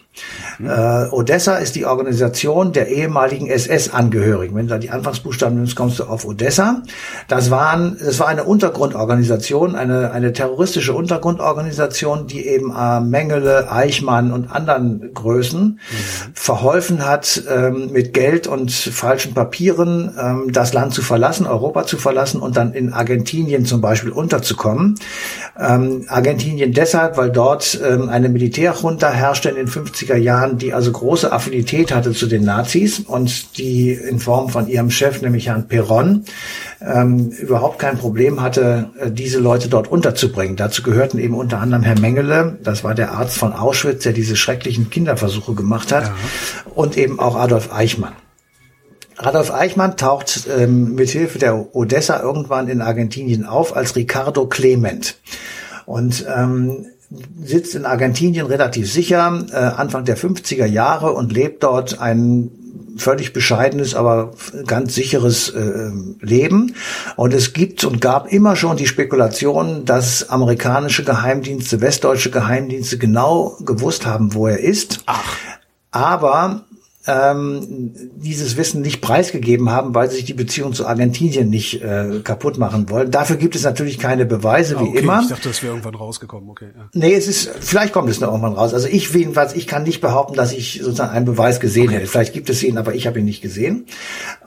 Äh, 0.61 1.07
Odessa 1.11 1.55
ist 1.55 1.75
die 1.75 1.85
Organisation 1.85 2.73
der 2.73 2.89
ehemaligen 2.89 3.47
SS-Angehörigen. 3.47 4.55
Wenn 4.55 4.67
du 4.67 4.73
da 4.73 4.77
die 4.77 4.89
Anfangsbuchstaben 4.89 5.57
nimmst, 5.57 5.75
kommst 5.75 5.99
du 5.99 6.03
auf 6.03 6.25
Odessa. 6.25 6.83
Das 7.27 7.49
waren, 7.49 7.97
das 7.97 8.19
war 8.19 8.27
eine 8.27 8.43
Untergrundorganisation, 8.43 9.75
eine, 9.75 10.11
eine 10.11 10.33
terroristische 10.33 10.93
Untergrundorganisation, 10.93 12.27
die 12.27 12.45
eben 12.45 12.73
äh, 12.75 12.99
Mengele, 12.99 13.71
Eichmann 13.71 14.33
und 14.33 14.51
anderen 14.51 15.13
Größen 15.13 15.61
mhm. 15.61 15.79
verholfen 16.33 17.05
hat, 17.05 17.43
ähm, 17.49 17.91
mit 17.91 18.13
Geld 18.13 18.47
und 18.47 18.71
falschen 18.71 19.33
Papieren 19.33 20.13
ähm, 20.19 20.51
das 20.51 20.73
Land 20.73 20.93
zu 20.93 21.01
verlassen, 21.01 21.47
Europa 21.47 21.85
zu 21.85 21.97
verlassen 21.97 22.41
und 22.41 22.57
dann 22.57 22.73
in 22.73 22.91
Argentinien 22.91 23.65
zum 23.65 23.79
Beispiel 23.79 24.08
unterzukommen. 24.11 24.95
Ähm, 25.59 26.05
Argentinien 26.07 26.73
deshalb, 26.73 27.17
weil 27.17 27.31
dort 27.31 27.79
ähm, 27.83 28.09
eine 28.09 28.29
Militärjunta 28.29 29.11
herrschte 29.11 29.49
in 29.49 29.55
den 29.55 29.67
50er 29.67 30.15
Jahren, 30.15 30.57
die 30.57 30.73
also 30.73 30.91
große 30.91 31.31
Affinität 31.31 31.93
hatte 31.93 32.13
zu 32.13 32.27
den 32.27 32.43
Nazis 32.43 32.99
und 32.99 33.57
die 33.57 33.91
in 33.91 34.19
Form 34.19 34.49
von 34.49 34.67
ihrem 34.67 34.89
Chef, 34.91 35.21
nämlich 35.21 35.47
Herrn 35.47 35.67
Perron, 35.67 36.25
ähm, 36.81 37.29
überhaupt 37.29 37.79
kein 37.79 37.97
Problem 37.97 38.41
hatte, 38.41 38.89
äh, 38.99 39.11
diese 39.11 39.39
Leute 39.39 39.67
dort 39.69 39.91
unterzubringen. 39.91 40.55
Dazu 40.55 40.81
gehörten 40.81 41.19
eben 41.19 41.35
unter 41.35 41.59
anderem 41.59 41.83
Herr 41.83 41.99
Mengele, 41.99 42.57
das 42.63 42.83
war 42.83 42.95
der 42.95 43.11
Arzt 43.11 43.37
von 43.37 43.53
Auschwitz, 43.53 44.03
der 44.03 44.13
diese 44.13 44.35
schrecklichen 44.35 44.89
Kinderversuche 44.89 45.53
gemacht 45.53 45.91
hat, 45.91 46.05
ja. 46.05 46.15
und 46.73 46.97
eben 46.97 47.19
auch 47.19 47.35
Adolf 47.35 47.73
Eichmann. 47.73 48.13
Adolf 49.21 49.51
Eichmann 49.51 49.97
taucht 49.97 50.47
ähm, 50.49 50.95
mithilfe 50.95 51.39
der 51.39 51.75
Odessa 51.75 52.21
irgendwann 52.21 52.69
in 52.69 52.81
Argentinien 52.81 53.45
auf 53.45 53.75
als 53.75 53.95
Ricardo 53.95 54.47
Clement. 54.47 55.17
Und 55.85 56.25
ähm, 56.33 56.85
sitzt 57.43 57.75
in 57.75 57.85
Argentinien 57.85 58.45
relativ 58.45 58.91
sicher, 58.91 59.45
äh, 59.51 59.55
Anfang 59.55 60.05
der 60.05 60.17
50er 60.17 60.65
Jahre 60.65 61.11
und 61.11 61.33
lebt 61.33 61.63
dort 61.63 61.99
ein 61.99 62.51
völlig 62.97 63.33
bescheidenes, 63.33 63.95
aber 63.95 64.33
ganz 64.67 64.93
sicheres 64.95 65.49
äh, 65.49 65.91
Leben. 66.21 66.75
Und 67.15 67.33
es 67.33 67.53
gibt 67.53 67.83
und 67.83 68.01
gab 68.01 68.31
immer 68.31 68.55
schon 68.55 68.77
die 68.77 68.87
Spekulation, 68.87 69.85
dass 69.85 70.29
amerikanische 70.29 71.03
Geheimdienste, 71.03 71.81
westdeutsche 71.81 72.29
Geheimdienste 72.31 72.97
genau 72.97 73.57
gewusst 73.65 74.05
haben, 74.05 74.33
wo 74.33 74.47
er 74.47 74.59
ist. 74.59 74.99
Ach. 75.05 75.35
Aber 75.91 76.65
ähm, 77.07 77.93
dieses 78.17 78.57
Wissen 78.57 78.81
nicht 78.81 79.01
preisgegeben 79.01 79.71
haben, 79.71 79.95
weil 79.95 80.09
sie 80.09 80.17
sich 80.17 80.25
die 80.25 80.33
Beziehung 80.33 80.73
zu 80.73 80.85
Argentinien 80.85 81.49
nicht 81.49 81.81
äh, 81.81 82.19
kaputt 82.23 82.57
machen 82.57 82.89
wollen. 82.89 83.09
Dafür 83.09 83.37
gibt 83.37 83.55
es 83.55 83.63
natürlich 83.63 83.99
keine 83.99 84.25
Beweise, 84.25 84.77
ah, 84.77 84.81
okay. 84.81 84.93
wie 84.93 84.97
immer. 84.97 85.21
Ich 85.21 85.29
dachte, 85.29 85.47
das 85.47 85.63
wäre 85.63 85.73
irgendwann 85.73 85.95
rausgekommen. 85.95 86.49
Okay. 86.49 86.67
Ja. 86.75 86.89
Nee, 86.93 87.13
es 87.13 87.27
ist, 87.27 87.49
vielleicht 87.61 87.93
kommt 87.93 88.09
es 88.09 88.19
noch 88.19 88.27
irgendwann 88.29 88.53
raus. 88.53 88.73
Also 88.73 88.87
ich 88.87 89.13
jedenfalls, 89.13 89.55
ich 89.55 89.65
kann 89.65 89.83
nicht 89.83 90.01
behaupten, 90.01 90.35
dass 90.35 90.51
ich 90.51 90.81
sozusagen 90.83 91.11
einen 91.11 91.25
Beweis 91.25 91.59
gesehen 91.59 91.87
okay. 91.87 91.97
hätte. 91.97 92.07
Vielleicht 92.07 92.33
gibt 92.33 92.49
es 92.49 92.61
ihn, 92.63 92.77
aber 92.77 92.93
ich 92.93 93.07
habe 93.07 93.19
ihn 93.19 93.25
nicht 93.25 93.41
gesehen. 93.41 93.85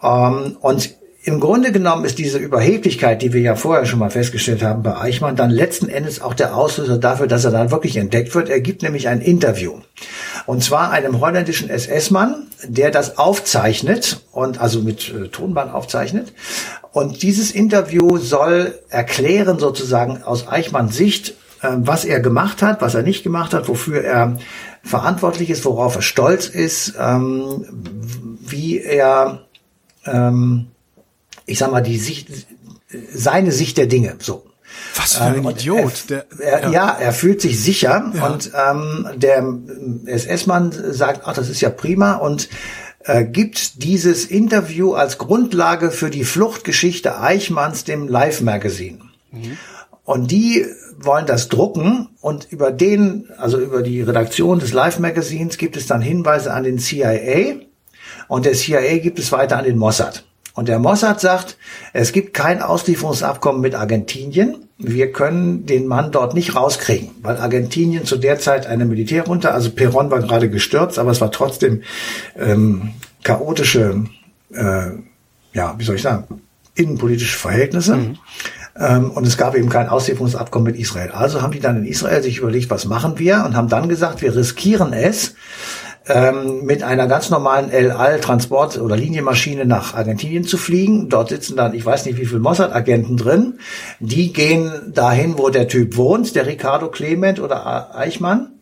Ähm, 0.03 0.57
und 0.61 0.95
im 1.25 1.39
Grunde 1.39 1.71
genommen 1.71 2.05
ist 2.05 2.19
diese 2.19 2.39
Überheblichkeit, 2.39 3.23
die 3.23 3.33
wir 3.33 3.41
ja 3.41 3.55
vorher 3.55 3.87
schon 3.87 4.01
mal 4.01 4.11
festgestellt 4.11 4.63
haben 4.63 4.83
bei 4.83 4.97
Eichmann, 4.97 5.37
dann 5.37 5.51
letzten 5.51 5.89
Endes 5.89 6.21
auch 6.21 6.35
der 6.35 6.57
Auslöser 6.57 6.99
dafür, 6.99 7.29
dass 7.29 7.45
er 7.45 7.53
dann 7.53 7.71
wirklich 7.71 7.97
entdeckt 7.97 8.35
wird. 8.35 8.49
Er 8.49 8.61
gibt 8.61 8.83
nämlich 8.83 9.07
ein 9.07 9.21
Interview. 9.21 9.75
Und 10.47 10.65
zwar 10.65 10.91
einem 10.91 11.21
holländischen 11.21 11.71
SS-Mann, 11.71 12.49
der 12.65 12.91
das 12.91 13.19
aufzeichnet 13.19 14.21
und 14.33 14.61
also 14.61 14.81
mit 14.81 15.15
äh, 15.15 15.29
Tonband 15.29 15.73
aufzeichnet. 15.73 16.33
Und 16.91 17.23
dieses 17.23 17.53
Interview 17.53 18.19
soll 18.19 18.75
erklären 18.89 19.61
sozusagen 19.61 20.25
aus 20.25 20.49
Eichmanns 20.49 20.97
Sicht, 20.97 21.37
äh, 21.63 21.69
was 21.77 22.05
er 22.05 22.19
gemacht 22.19 22.63
hat, 22.63 22.83
was 22.83 22.97
er 22.97 23.03
nicht 23.05 23.23
gemacht 23.23 23.55
hat, 23.55 23.69
wofür 23.69 24.03
er 24.03 24.39
verantwortlich 24.83 25.51
ist, 25.51 25.65
worauf 25.65 25.95
er 25.95 26.03
stolz 26.03 26.49
ist, 26.49 26.95
ähm, 26.99 27.65
wie 28.41 28.81
er 28.81 29.43
ähm, 30.05 30.72
ich 31.47 31.59
sag 31.59 31.71
mal, 31.71 31.81
die 31.81 31.99
Sicht, 31.99 32.29
seine 33.13 33.53
Sicht 33.53 33.79
der 33.79 33.87
Dinge, 33.87 34.17
so. 34.21 34.45
Was 34.97 35.17
für 35.17 35.25
ein 35.25 35.39
ähm, 35.39 35.51
Idiot. 35.51 36.11
Er, 36.11 36.27
er, 36.39 36.61
ja. 36.63 36.71
ja. 36.71 36.91
er 36.91 37.13
fühlt 37.13 37.41
sich 37.41 37.61
sicher 37.61 38.13
ja. 38.15 38.27
und 38.27 38.53
ähm, 38.55 39.09
der 39.17 39.45
SS-Mann 40.07 40.73
sagt, 40.93 41.23
ach, 41.25 41.35
das 41.35 41.49
ist 41.49 41.61
ja 41.61 41.71
prima 41.71 42.15
und 42.15 42.49
äh, 43.05 43.25
gibt 43.25 43.83
dieses 43.83 44.27
Interview 44.27 44.95
als 44.95 45.19
Grundlage 45.19 45.91
für 45.91 46.11
die 46.11 46.25
Fluchtgeschichte 46.25 47.21
Eichmanns 47.21 47.85
dem 47.85 48.09
Live 48.09 48.41
Magazine. 48.41 48.99
Mhm. 49.31 49.59
Und 50.05 50.31
die 50.31 50.67
wollen 50.99 51.27
das 51.27 51.49
drucken 51.49 52.09
und 52.21 52.51
über 52.51 52.71
den, 52.71 53.29
also 53.39 53.59
über 53.59 53.83
die 53.83 54.03
Redaktion 54.03 54.59
des 54.59 54.73
Live 54.73 54.99
Magazins 54.99 55.59
gibt 55.59 55.77
es 55.77 55.87
dann 55.87 56.03
Hinweise 56.03 56.53
an 56.53 56.65
den 56.65 56.79
CIA 56.79 57.57
und 58.29 58.45
der 58.45 58.53
CIA 58.55 58.99
gibt 58.99 59.19
es 59.19 59.33
weiter 59.33 59.59
an 59.59 59.65
den 59.65 59.79
Mossad. 59.79 60.25
Und 60.55 60.69
der 60.69 60.79
Mossad 60.79 61.21
sagt, 61.21 61.57
es 61.93 62.13
gibt 62.13 62.35
kein 62.35 62.61
Auslieferungsabkommen 62.61 63.61
mit 63.63 63.75
Argentinien. 63.75 64.69
Wir 64.79 65.13
können 65.13 65.65
den 65.65 65.87
Mann 65.87 66.13
dort 66.13 66.35
nicht 66.35 66.55
rauskriegen, 66.55 67.11
weil 67.23 67.37
Argentinien 67.37 68.05
zu 68.05 68.17
der 68.17 68.39
Zeit 68.39 68.67
eine 68.67 68.85
Militärjunta, 68.85 69.51
also 69.51 69.71
Perón 69.71 70.11
war 70.11 70.21
gerade 70.21 70.51
gestürzt, 70.51 70.99
aber 70.99 71.11
es 71.11 71.21
war 71.21 71.31
trotzdem 71.31 71.83
ähm, 72.37 72.91
chaotische, 73.23 74.05
äh, 74.53 74.91
ja, 75.55 75.75
wie 75.79 75.85
soll 75.85 75.97
ich 75.97 76.03
sagen, 76.03 76.41
innenpolitische 76.75 77.39
Verhältnisse. 77.39 77.97
Mhm. 77.97 78.19
Ähm, 78.79 79.11
und 79.11 79.27
es 79.27 79.37
gab 79.37 79.55
eben 79.55 79.69
kein 79.69 79.89
Auslieferungsabkommen 79.89 80.73
mit 80.73 80.81
Israel. 80.81 81.11
Also 81.11 81.43
haben 81.43 81.53
die 81.53 81.61
dann 81.61 81.77
in 81.77 81.85
Israel 81.85 82.23
sich 82.23 82.39
überlegt, 82.39 82.71
was 82.71 82.87
machen 82.87 83.19
wir? 83.19 83.45
Und 83.45 83.55
haben 83.55 83.69
dann 83.69 83.89
gesagt, 83.89 84.23
wir 84.23 84.35
riskieren 84.35 84.93
es, 84.93 85.35
ähm, 86.09 86.65
mit 86.65 86.83
einer 86.83 87.07
ganz 87.07 87.31
normalen 87.31 87.71
El 87.71 87.93
Al 87.93 88.21
Transport- 88.21 88.79
oder 88.79 88.97
Linienmaschine 88.97 89.65
nach 89.65 89.95
Argentinien 89.95 90.45
zu 90.45 90.57
fliegen. 90.57 91.09
Dort 91.09 91.29
sitzen 91.29 91.57
dann, 91.57 91.75
ich 91.75 91.85
weiß 91.85 92.07
nicht 92.07 92.19
wie 92.19 92.27
viele 92.27 92.41
Mossad-Agenten 92.41 93.17
drin. 93.17 93.59
Die 94.01 94.33
gehen 94.33 94.93
dahin, 94.93 95.39
wo 95.39 95.49
der 95.49 95.69
Typ 95.69 95.97
wohnt, 95.97 96.35
der 96.35 96.47
Ricardo 96.47 96.89
Clement 96.89 97.41
oder 97.41 97.97
Eichmann. 97.97 98.53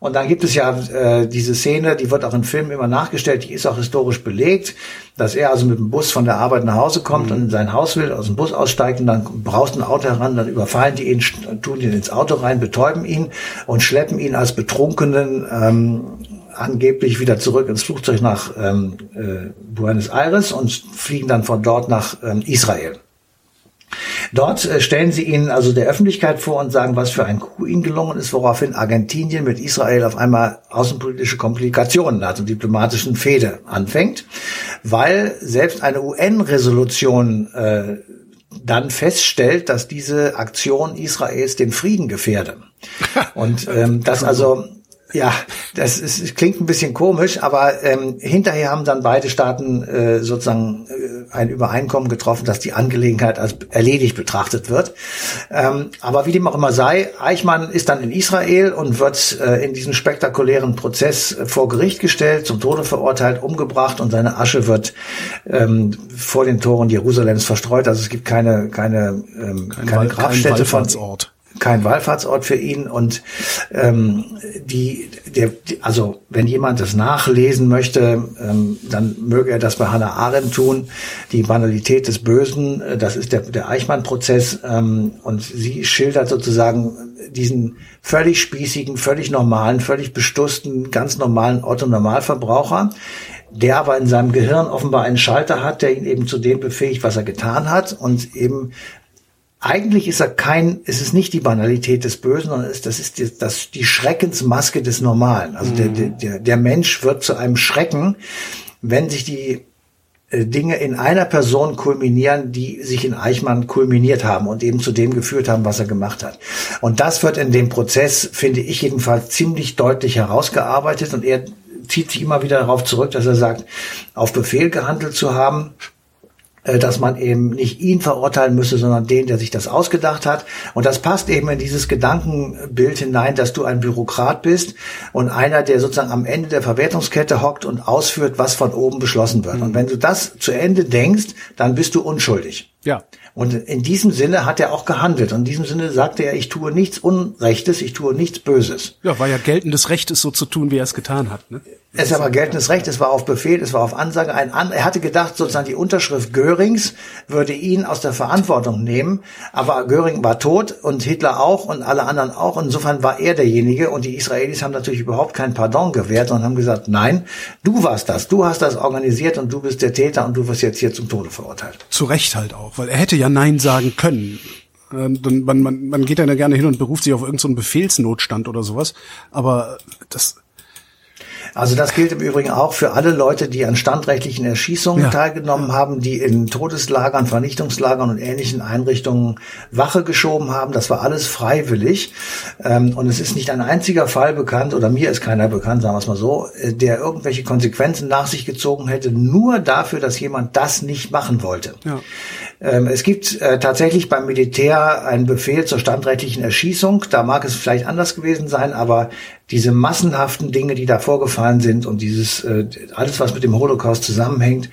Und 0.00 0.14
dann 0.14 0.28
gibt 0.28 0.44
es 0.44 0.54
ja 0.54 0.78
äh, 0.78 1.26
diese 1.26 1.56
Szene, 1.56 1.96
die 1.96 2.10
wird 2.12 2.24
auch 2.24 2.34
in 2.34 2.44
Filmen 2.44 2.70
immer 2.70 2.86
nachgestellt, 2.86 3.44
die 3.44 3.52
ist 3.52 3.66
auch 3.66 3.76
historisch 3.76 4.22
belegt, 4.22 4.76
dass 5.16 5.34
er 5.34 5.50
also 5.50 5.66
mit 5.66 5.78
dem 5.78 5.90
Bus 5.90 6.12
von 6.12 6.24
der 6.24 6.36
Arbeit 6.36 6.64
nach 6.64 6.76
Hause 6.76 7.00
kommt 7.00 7.26
mhm. 7.26 7.32
und 7.32 7.42
in 7.42 7.50
sein 7.50 7.72
Haus 7.72 7.96
will, 7.96 8.12
aus 8.12 8.26
dem 8.26 8.36
Bus 8.36 8.52
aussteigt 8.52 9.00
und 9.00 9.06
dann 9.06 9.24
braust 9.42 9.76
ein 9.76 9.82
Auto 9.82 10.04
heran, 10.04 10.36
dann 10.36 10.48
überfallen 10.48 10.94
die 10.94 11.10
ihn, 11.10 11.20
tun 11.62 11.80
ihn 11.80 11.92
ins 11.92 12.10
Auto 12.10 12.36
rein, 12.36 12.60
betäuben 12.60 13.04
ihn 13.04 13.30
und 13.66 13.82
schleppen 13.82 14.20
ihn 14.20 14.36
als 14.36 14.52
Betrunkenen 14.52 15.46
ähm, 15.50 16.04
angeblich 16.60 17.20
wieder 17.20 17.38
zurück 17.38 17.68
ins 17.68 17.82
Flugzeug 17.82 18.20
nach 18.20 18.52
ähm, 18.56 18.96
äh, 19.14 19.50
Buenos 19.74 20.08
Aires 20.08 20.52
und 20.52 20.70
fliegen 20.70 21.28
dann 21.28 21.44
von 21.44 21.62
dort 21.62 21.88
nach 21.88 22.16
ähm, 22.22 22.42
Israel. 22.46 22.98
Dort 24.32 24.64
äh, 24.64 24.80
stellen 24.80 25.12
sie 25.12 25.24
ihn 25.24 25.48
also 25.50 25.72
der 25.72 25.86
Öffentlichkeit 25.86 26.40
vor 26.40 26.60
und 26.60 26.70
sagen, 26.70 26.96
was 26.96 27.10
für 27.10 27.24
ein 27.24 27.40
Coup 27.40 27.66
ihnen 27.66 27.82
gelungen 27.82 28.18
ist, 28.18 28.32
woraufhin 28.32 28.74
Argentinien 28.74 29.44
mit 29.44 29.58
Israel 29.58 30.04
auf 30.04 30.16
einmal 30.16 30.58
außenpolitische 30.70 31.36
Komplikationen 31.36 32.26
hat 32.26 32.38
und 32.40 32.48
diplomatischen 32.48 33.16
Fehde 33.16 33.60
anfängt, 33.66 34.26
weil 34.82 35.36
selbst 35.40 35.82
eine 35.82 36.02
UN-Resolution 36.02 37.48
äh, 37.54 37.96
dann 38.62 38.90
feststellt, 38.90 39.68
dass 39.68 39.88
diese 39.88 40.36
Aktion 40.36 40.96
Israels 40.96 41.56
den 41.56 41.72
Frieden 41.72 42.08
gefährde. 42.08 42.56
Und 43.34 43.68
ähm, 43.68 44.02
dass 44.02 44.24
also 44.24 44.64
Ja, 45.12 45.32
das 45.74 45.98
ist, 45.98 46.36
klingt 46.36 46.60
ein 46.60 46.66
bisschen 46.66 46.92
komisch, 46.92 47.42
aber 47.42 47.82
ähm, 47.82 48.16
hinterher 48.20 48.70
haben 48.70 48.84
dann 48.84 49.02
beide 49.02 49.30
Staaten 49.30 49.82
äh, 49.84 50.20
sozusagen 50.20 50.86
äh, 50.86 51.34
ein 51.34 51.48
Übereinkommen 51.48 52.10
getroffen, 52.10 52.44
dass 52.44 52.58
die 52.58 52.74
Angelegenheit 52.74 53.38
als 53.38 53.56
erledigt 53.70 54.16
betrachtet 54.16 54.68
wird. 54.68 54.92
Ähm, 55.50 55.92
aber 56.02 56.26
wie 56.26 56.32
dem 56.32 56.46
auch 56.46 56.54
immer 56.54 56.72
sei, 56.72 57.08
Eichmann 57.18 57.70
ist 57.70 57.88
dann 57.88 58.02
in 58.02 58.12
Israel 58.12 58.72
und 58.72 58.98
wird 58.98 59.38
äh, 59.40 59.64
in 59.64 59.72
diesem 59.72 59.94
spektakulären 59.94 60.76
Prozess 60.76 61.32
äh, 61.32 61.46
vor 61.46 61.68
Gericht 61.68 62.00
gestellt, 62.00 62.46
zum 62.46 62.60
Tode 62.60 62.84
verurteilt, 62.84 63.42
umgebracht 63.42 64.02
und 64.02 64.10
seine 64.10 64.36
Asche 64.36 64.66
wird 64.66 64.92
ähm, 65.48 65.96
vor 66.14 66.44
den 66.44 66.60
Toren 66.60 66.90
Jerusalems 66.90 67.46
verstreut. 67.46 67.88
Also 67.88 68.02
es 68.02 68.10
gibt 68.10 68.26
keine 68.26 68.68
keine 68.68 69.24
ähm, 69.40 69.70
Kein 69.70 69.86
keine 69.86 70.08
Grabstätte 70.08 70.64
kein 70.64 70.86
von. 70.86 71.18
Kein 71.58 71.84
Wallfahrtsort 71.84 72.44
für 72.44 72.54
ihn 72.54 72.86
und 72.86 73.22
ähm, 73.72 74.38
die, 74.64 75.10
der, 75.34 75.48
die, 75.48 75.82
also 75.82 76.20
wenn 76.28 76.46
jemand 76.46 76.80
das 76.80 76.94
nachlesen 76.94 77.68
möchte, 77.68 78.22
ähm, 78.40 78.78
dann 78.88 79.16
möge 79.20 79.50
er 79.50 79.58
das 79.58 79.76
bei 79.76 79.86
Hannah 79.86 80.12
Arendt 80.12 80.54
tun. 80.54 80.88
Die 81.32 81.42
Banalität 81.42 82.06
des 82.06 82.20
Bösen, 82.20 82.80
äh, 82.80 82.96
das 82.96 83.16
ist 83.16 83.32
der, 83.32 83.40
der 83.40 83.68
Eichmann-Prozess 83.68 84.60
ähm, 84.64 85.12
und 85.22 85.42
sie 85.42 85.84
schildert 85.84 86.28
sozusagen 86.28 86.96
diesen 87.30 87.76
völlig 88.02 88.40
spießigen, 88.40 88.96
völlig 88.96 89.30
normalen, 89.30 89.80
völlig 89.80 90.12
bestussten, 90.12 90.90
ganz 90.90 91.18
normalen 91.18 91.64
Otto-Normalverbraucher, 91.64 92.90
der 93.50 93.78
aber 93.78 93.98
in 93.98 94.06
seinem 94.06 94.32
Gehirn 94.32 94.66
offenbar 94.66 95.02
einen 95.02 95.18
Schalter 95.18 95.62
hat, 95.62 95.82
der 95.82 95.96
ihn 95.96 96.06
eben 96.06 96.26
zu 96.26 96.38
dem 96.38 96.60
befähigt, 96.60 97.02
was 97.02 97.16
er 97.16 97.24
getan 97.24 97.70
hat 97.70 97.92
und 97.92 98.34
eben 98.36 98.72
eigentlich 99.60 100.06
ist 100.06 100.20
er 100.20 100.28
kein, 100.28 100.80
es 100.84 101.00
ist 101.00 101.12
nicht 101.14 101.32
die 101.32 101.40
Banalität 101.40 102.04
des 102.04 102.16
Bösen, 102.18 102.50
sondern 102.50 102.70
es- 102.70 102.82
das 102.82 103.00
ist 103.00 103.18
die, 103.18 103.30
das, 103.38 103.70
die 103.72 103.84
Schreckensmaske 103.84 104.82
des 104.82 105.00
Normalen. 105.00 105.56
Also 105.56 105.72
der, 105.74 105.88
der, 105.88 106.08
der, 106.10 106.38
der 106.38 106.56
Mensch 106.56 107.02
wird 107.02 107.24
zu 107.24 107.34
einem 107.36 107.56
Schrecken, 107.56 108.16
wenn 108.82 109.10
sich 109.10 109.24
die 109.24 109.64
äh, 110.30 110.44
Dinge 110.46 110.76
in 110.76 110.94
einer 110.94 111.24
Person 111.24 111.74
kulminieren, 111.74 112.52
die 112.52 112.82
sich 112.84 113.04
in 113.04 113.14
Eichmann 113.14 113.66
kulminiert 113.66 114.22
haben 114.24 114.46
und 114.46 114.62
eben 114.62 114.78
zu 114.78 114.92
dem 114.92 115.12
geführt 115.12 115.48
haben, 115.48 115.64
was 115.64 115.80
er 115.80 115.86
gemacht 115.86 116.22
hat. 116.22 116.38
Und 116.80 117.00
das 117.00 117.24
wird 117.24 117.36
in 117.36 117.50
dem 117.50 117.68
Prozess, 117.68 118.28
finde 118.32 118.60
ich 118.60 118.82
jedenfalls, 118.82 119.30
ziemlich 119.30 119.74
deutlich 119.74 120.16
herausgearbeitet 120.16 121.14
und 121.14 121.24
er 121.24 121.44
zieht 121.88 122.12
sich 122.12 122.22
immer 122.22 122.42
wieder 122.42 122.60
darauf 122.60 122.84
zurück, 122.84 123.10
dass 123.10 123.26
er 123.26 123.34
sagt, 123.34 123.64
auf 124.14 124.32
Befehl 124.32 124.70
gehandelt 124.70 125.14
zu 125.14 125.34
haben, 125.34 125.70
dass 126.76 126.98
man 126.98 127.16
eben 127.16 127.50
nicht 127.50 127.80
ihn 127.80 128.00
verurteilen 128.00 128.54
müsse, 128.54 128.76
sondern 128.76 129.06
den, 129.06 129.26
der 129.26 129.38
sich 129.38 129.50
das 129.50 129.68
ausgedacht 129.68 130.26
hat. 130.26 130.44
Und 130.74 130.84
das 130.84 130.98
passt 130.98 131.30
eben 131.30 131.48
in 131.48 131.58
dieses 131.58 131.88
Gedankenbild 131.88 132.98
hinein, 132.98 133.34
dass 133.34 133.52
du 133.52 133.64
ein 133.64 133.80
Bürokrat 133.80 134.42
bist 134.42 134.74
und 135.12 135.30
einer, 135.30 135.62
der 135.62 135.80
sozusagen 135.80 136.10
am 136.10 136.26
Ende 136.26 136.48
der 136.48 136.62
Verwertungskette 136.62 137.40
hockt 137.40 137.64
und 137.64 137.86
ausführt, 137.86 138.38
was 138.38 138.54
von 138.54 138.72
oben 138.72 138.98
beschlossen 138.98 139.44
wird. 139.44 139.62
Und 139.62 139.74
wenn 139.74 139.86
du 139.86 139.96
das 139.96 140.36
zu 140.38 140.52
Ende 140.52 140.84
denkst, 140.84 141.28
dann 141.56 141.74
bist 141.74 141.94
du 141.94 142.02
unschuldig. 142.02 142.70
Ja. 142.88 143.02
Und 143.34 143.52
in 143.52 143.82
diesem 143.82 144.12
Sinne 144.12 144.46
hat 144.46 144.60
er 144.60 144.72
auch 144.72 144.86
gehandelt. 144.86 145.34
Und 145.34 145.40
in 145.40 145.44
diesem 145.44 145.66
Sinne 145.66 145.92
sagte 145.92 146.22
er, 146.22 146.32
ich 146.32 146.48
tue 146.48 146.72
nichts 146.72 146.96
Unrechtes, 146.98 147.82
ich 147.82 147.92
tue 147.92 148.14
nichts 148.14 148.38
Böses. 148.38 148.94
Ja, 149.02 149.18
war 149.18 149.28
ja 149.28 149.36
geltendes 149.36 149.90
Recht, 149.90 150.10
es 150.10 150.22
so 150.22 150.30
zu 150.30 150.46
tun, 150.46 150.70
wie 150.70 150.78
er 150.78 150.84
es 150.84 150.94
getan 150.94 151.28
hat. 151.28 151.50
Ne? 151.50 151.60
Es 151.94 152.12
aber 152.12 152.30
geltendes 152.30 152.68
Recht, 152.68 152.86
es 152.86 153.00
war 153.00 153.10
auf 153.10 153.24
Befehl, 153.24 153.62
es 153.62 153.72
war 153.72 153.80
auf 153.80 153.94
Ansage. 153.94 154.34
Ein 154.34 154.52
An 154.52 154.72
er 154.72 154.84
hatte 154.84 155.00
gedacht, 155.00 155.36
sozusagen 155.36 155.66
die 155.66 155.74
Unterschrift 155.74 156.32
Görings 156.32 156.94
würde 157.26 157.54
ihn 157.54 157.84
aus 157.84 158.00
der 158.00 158.12
Verantwortung 158.12 158.84
nehmen, 158.84 159.24
aber 159.52 159.86
Göring 159.86 160.22
war 160.22 160.38
tot 160.38 160.72
und 160.82 161.02
Hitler 161.02 161.40
auch 161.40 161.64
und 161.64 161.82
alle 161.82 162.04
anderen 162.04 162.30
auch. 162.30 162.56
Und 162.56 162.66
insofern 162.66 163.02
war 163.02 163.20
er 163.20 163.34
derjenige 163.34 163.90
und 163.90 164.04
die 164.04 164.16
Israelis 164.16 164.62
haben 164.62 164.72
natürlich 164.72 165.00
überhaupt 165.00 165.34
kein 165.34 165.54
Pardon 165.54 165.92
gewährt 165.92 166.30
und 166.30 166.44
haben 166.44 166.54
gesagt, 166.54 166.86
nein, 166.86 167.24
du 167.64 167.82
warst 167.82 168.08
das, 168.08 168.28
du 168.28 168.44
hast 168.44 168.62
das 168.62 168.76
organisiert 168.76 169.36
und 169.36 169.52
du 169.52 169.60
bist 169.60 169.82
der 169.82 169.92
Täter 169.92 170.24
und 170.24 170.36
du 170.36 170.46
wirst 170.46 170.62
jetzt 170.62 170.78
hier 170.78 170.92
zum 170.92 171.08
Tode 171.08 171.30
verurteilt. 171.30 171.78
Zu 171.90 172.04
Recht 172.04 172.36
halt 172.36 172.54
auch, 172.54 172.77
weil 172.78 172.88
er 172.88 172.98
hätte 172.98 173.16
ja 173.16 173.28
Nein 173.28 173.58
sagen 173.58 173.94
können. 173.96 174.38
Ähm, 174.92 175.18
Man, 175.22 175.62
man, 175.62 175.88
man 175.88 176.04
geht 176.04 176.18
dann 176.18 176.28
ja 176.28 176.34
gerne 176.34 176.56
hin 176.56 176.66
und 176.66 176.78
beruft 176.78 177.04
sich 177.04 177.12
auf 177.12 177.20
irgendeinen 177.20 177.54
so 177.54 177.56
Befehlsnotstand 177.56 178.48
oder 178.48 178.62
sowas. 178.62 178.94
Aber 179.30 179.78
das, 180.08 180.36
Also 181.54 181.74
das 181.76 181.94
gilt 181.94 182.12
im 182.12 182.20
Übrigen 182.20 182.50
auch 182.50 182.72
für 182.72 182.92
alle 182.92 183.10
Leute, 183.10 183.48
die 183.48 183.64
an 183.64 183.76
standrechtlichen 183.76 184.44
Erschießungen 184.44 185.04
Ja. 185.04 185.10
teilgenommen 185.10 185.72
haben, 185.72 186.00
die 186.00 186.18
in 186.18 186.46
Todeslagern, 186.46 187.26
Vernichtungslagern 187.26 188.10
und 188.10 188.18
ähnlichen 188.18 188.60
Einrichtungen 188.60 189.36
Wache 189.70 190.04
geschoben 190.04 190.50
haben. 190.50 190.72
Das 190.72 190.90
war 190.90 191.02
alles 191.02 191.26
freiwillig. 191.26 192.12
Ähm, 192.62 192.96
Und 192.96 193.06
es 193.06 193.20
ist 193.20 193.36
nicht 193.36 193.50
ein 193.50 193.60
einziger 193.60 194.08
Fall 194.08 194.32
bekannt, 194.34 194.74
oder 194.74 194.88
mir 194.90 195.10
ist 195.10 195.20
keiner 195.20 195.48
bekannt, 195.48 195.82
sagen 195.82 195.94
wir 195.94 195.98
es 195.98 196.06
mal 196.06 196.16
so, 196.16 196.48
äh, 196.60 196.72
der 196.72 196.98
irgendwelche 196.98 197.44
Konsequenzen 197.44 198.08
nach 198.08 198.26
sich 198.26 198.44
gezogen 198.46 198.88
hätte, 198.88 199.10
nur 199.12 199.58
dafür, 199.58 200.00
dass 200.00 200.18
jemand 200.20 200.56
das 200.56 200.82
nicht 200.82 201.10
machen 201.10 201.42
wollte. 201.42 201.74
Ja. 201.84 202.00
Ähm, 202.60 202.86
es 202.88 203.02
gibt 203.04 203.40
äh, 203.40 203.58
tatsächlich 203.60 204.08
beim 204.08 204.26
Militär 204.26 205.06
einen 205.06 205.26
Befehl 205.26 205.64
zur 205.64 205.78
standrechtlichen 205.78 206.42
Erschießung. 206.42 207.04
Da 207.10 207.22
mag 207.22 207.44
es 207.44 207.54
vielleicht 207.54 207.86
anders 207.86 208.14
gewesen 208.16 208.48
sein, 208.48 208.72
aber 208.72 209.10
diese 209.50 209.72
massenhaften 209.72 210.52
Dinge, 210.52 210.74
die 210.74 210.86
da 210.86 210.98
vorgefallen 210.98 211.60
sind 211.60 211.86
und 211.86 212.02
dieses 212.02 212.44
äh, 212.44 212.66
alles, 212.94 213.18
was 213.18 213.34
mit 213.34 213.42
dem 213.42 213.58
Holocaust 213.58 214.04
zusammenhängt, 214.04 214.68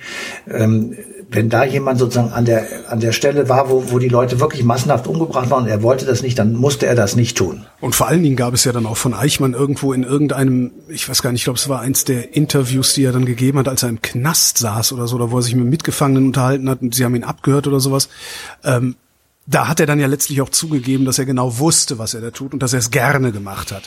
ähm, 0.48 0.94
wenn 1.28 1.48
da 1.48 1.64
jemand 1.64 1.98
sozusagen 1.98 2.32
an 2.32 2.44
der 2.44 2.66
an 2.88 3.00
der 3.00 3.12
Stelle 3.12 3.48
war, 3.48 3.68
wo, 3.68 3.90
wo 3.90 3.98
die 3.98 4.08
Leute 4.08 4.38
wirklich 4.38 4.62
massenhaft 4.62 5.08
umgebracht 5.08 5.50
waren 5.50 5.64
und 5.64 5.68
er 5.68 5.82
wollte 5.82 6.04
das 6.04 6.22
nicht, 6.22 6.38
dann 6.38 6.54
musste 6.54 6.86
er 6.86 6.94
das 6.94 7.16
nicht 7.16 7.36
tun. 7.36 7.66
Und 7.80 7.94
vor 7.94 8.06
allen 8.08 8.22
Dingen 8.22 8.36
gab 8.36 8.54
es 8.54 8.64
ja 8.64 8.72
dann 8.72 8.86
auch 8.86 8.96
von 8.96 9.12
Eichmann 9.12 9.54
irgendwo 9.54 9.92
in 9.92 10.04
irgendeinem, 10.04 10.72
ich 10.88 11.08
weiß 11.08 11.22
gar 11.22 11.32
nicht, 11.32 11.40
ich 11.40 11.44
glaube, 11.44 11.58
es 11.58 11.68
war 11.68 11.80
eins 11.80 12.04
der 12.04 12.36
Interviews, 12.36 12.94
die 12.94 13.04
er 13.04 13.12
dann 13.12 13.24
gegeben 13.24 13.58
hat, 13.58 13.68
als 13.68 13.82
er 13.82 13.88
im 13.88 14.02
Knast 14.02 14.58
saß 14.58 14.92
oder 14.92 15.08
so, 15.08 15.16
oder 15.16 15.30
wo 15.30 15.38
er 15.38 15.42
sich 15.42 15.54
mit 15.54 15.66
Mitgefangenen 15.66 16.26
unterhalten 16.26 16.70
hat 16.70 16.82
und 16.82 16.94
sie 16.94 17.04
haben 17.04 17.16
ihn 17.16 17.24
abgehört 17.24 17.66
oder 17.66 17.80
sowas. 17.80 18.08
Ähm, 18.62 18.94
da 19.46 19.68
hat 19.68 19.78
er 19.78 19.86
dann 19.86 20.00
ja 20.00 20.08
letztlich 20.08 20.40
auch 20.40 20.48
zugegeben, 20.48 21.04
dass 21.04 21.18
er 21.18 21.24
genau 21.24 21.58
wusste, 21.58 21.98
was 21.98 22.14
er 22.14 22.20
da 22.20 22.30
tut 22.30 22.52
und 22.52 22.62
dass 22.62 22.72
er 22.72 22.80
es 22.80 22.90
gerne 22.90 23.30
gemacht 23.30 23.70
hat. 23.70 23.84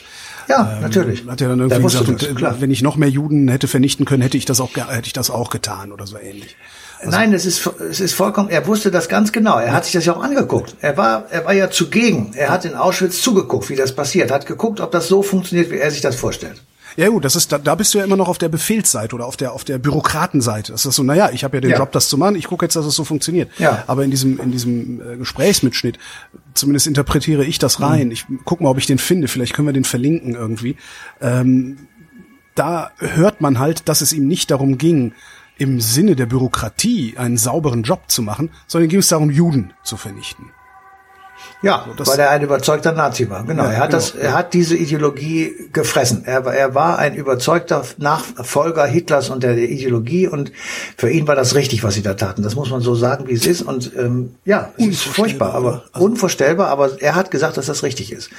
Ja, 0.48 0.78
natürlich. 0.80 1.26
Hat 1.26 1.40
er 1.40 1.50
dann 1.50 1.60
irgendwie 1.60 1.82
gesagt, 1.82 2.22
das, 2.22 2.56
äh, 2.56 2.60
wenn 2.60 2.70
ich 2.70 2.82
noch 2.82 2.96
mehr 2.96 3.10
Juden 3.10 3.48
hätte 3.48 3.68
vernichten 3.68 4.06
können, 4.06 4.22
hätte 4.22 4.38
ich 4.38 4.46
das 4.46 4.60
auch, 4.60 4.74
hätte 4.74 5.06
ich 5.06 5.12
das 5.12 5.30
auch 5.30 5.50
getan 5.50 5.92
oder 5.92 6.06
so 6.06 6.18
ähnlich. 6.18 6.56
Nein, 7.04 7.32
es 7.32 7.46
ist, 7.46 7.66
es 7.66 8.00
ist 8.00 8.12
vollkommen, 8.12 8.50
er 8.50 8.66
wusste 8.66 8.90
das 8.90 9.08
ganz 9.08 9.32
genau. 9.32 9.58
Er 9.58 9.72
hat 9.72 9.84
sich 9.84 9.94
das 9.94 10.04
ja 10.04 10.14
auch 10.14 10.22
angeguckt. 10.22 10.76
Er 10.80 10.96
war, 10.96 11.26
er 11.30 11.44
war 11.44 11.54
ja 11.54 11.70
zugegen. 11.70 12.32
Er 12.34 12.50
hat 12.50 12.64
in 12.64 12.74
Auschwitz 12.74 13.22
zugeguckt, 13.22 13.70
wie 13.70 13.76
das 13.76 13.94
passiert, 13.94 14.30
hat 14.30 14.46
geguckt, 14.46 14.80
ob 14.80 14.90
das 14.90 15.08
so 15.08 15.22
funktioniert, 15.22 15.70
wie 15.70 15.78
er 15.78 15.90
sich 15.90 16.00
das 16.00 16.16
vorstellt. 16.16 16.60
Ja 16.96 17.08
gut, 17.08 17.24
das 17.24 17.36
ist 17.36 17.52
da, 17.52 17.58
da 17.58 17.74
bist 17.74 17.94
du 17.94 17.98
ja 17.98 18.04
immer 18.04 18.16
noch 18.16 18.28
auf 18.28 18.38
der 18.38 18.48
Befehlsseite 18.48 19.14
oder 19.14 19.26
auf 19.26 19.36
der 19.36 19.52
auf 19.52 19.64
der 19.64 19.78
Bürokratenseite. 19.78 20.72
Das 20.72 20.86
ist 20.86 20.94
so, 20.94 21.02
naja, 21.02 21.30
ich 21.32 21.44
habe 21.44 21.56
ja 21.56 21.60
den 21.60 21.70
Ja. 21.70 21.78
Job, 21.78 21.92
das 21.92 22.08
zu 22.08 22.18
machen. 22.18 22.36
Ich 22.36 22.46
gucke 22.46 22.64
jetzt, 22.64 22.76
dass 22.76 22.86
es 22.86 22.94
so 22.94 23.04
funktioniert. 23.04 23.50
Ja. 23.58 23.84
Aber 23.86 24.04
in 24.04 24.10
diesem 24.10 24.38
in 24.40 24.50
diesem 24.50 25.00
äh, 25.00 25.16
Gesprächsmitschnitt, 25.16 25.98
zumindest 26.54 26.86
interpretiere 26.86 27.44
ich 27.44 27.58
das 27.58 27.80
rein. 27.80 28.06
Mhm. 28.06 28.12
Ich 28.12 28.26
guck 28.44 28.60
mal, 28.60 28.70
ob 28.70 28.78
ich 28.78 28.86
den 28.86 28.98
finde. 28.98 29.28
Vielleicht 29.28 29.54
können 29.54 29.68
wir 29.68 29.72
den 29.72 29.84
verlinken 29.84 30.34
irgendwie. 30.34 30.76
Ähm, 31.20 31.78
da 32.54 32.90
hört 32.98 33.40
man 33.40 33.58
halt, 33.58 33.88
dass 33.88 34.00
es 34.00 34.12
ihm 34.12 34.26
nicht 34.26 34.50
darum 34.50 34.76
ging, 34.76 35.14
im 35.56 35.80
Sinne 35.80 36.16
der 36.16 36.26
Bürokratie 36.26 37.14
einen 37.16 37.36
sauberen 37.36 37.82
Job 37.82 38.04
zu 38.08 38.22
machen, 38.22 38.50
sondern 38.66 38.88
ging 38.88 39.00
es 39.00 39.08
darum, 39.08 39.30
Juden 39.30 39.72
zu 39.84 39.96
vernichten. 39.96 40.46
Ja, 41.62 41.86
das- 41.96 42.08
weil 42.08 42.18
er 42.18 42.30
ein 42.30 42.42
überzeugter 42.42 42.92
Nazi 42.92 43.28
war. 43.28 43.44
Genau, 43.44 43.64
Ja, 43.64 43.70
er 43.72 43.78
hat 43.80 43.90
genau. 43.90 43.98
das, 44.02 44.14
er 44.14 44.32
hat 44.32 44.54
diese 44.54 44.76
Ideologie 44.76 45.52
gefressen. 45.74 46.22
Er, 46.24 46.44
war- 46.46 46.54
er 46.54 46.74
war 46.74 46.98
ein 46.98 47.14
überzeugter 47.14 47.84
Nachfolger 47.98 48.86
Hitlers 48.86 49.28
und 49.28 49.42
der, 49.42 49.54
der 49.54 49.68
Ideologie 49.68 50.26
und 50.26 50.52
für 50.96 51.10
ihn 51.10 51.28
war 51.28 51.34
das 51.36 51.54
richtig, 51.54 51.84
was 51.84 51.94
sie 51.94 52.02
da 52.02 52.14
taten. 52.14 52.42
Das 52.42 52.54
muss 52.54 52.70
man 52.70 52.80
so 52.80 52.94
sagen, 52.94 53.28
wie 53.28 53.34
es 53.34 53.44
ist. 53.46 53.60
Und 53.62 53.92
ähm, 53.96 54.34
ja, 54.46 54.72
es 54.78 54.86
ist 54.86 55.02
furchtbar, 55.04 55.54
aber 55.54 55.84
unvorstellbar. 55.98 56.68
Aber 56.68 57.00
er 57.02 57.14
hat 57.14 57.30
gesagt, 57.30 57.56
dass 57.58 57.66
das 57.66 57.82
richtig 57.82 58.10
ist. 58.12 58.30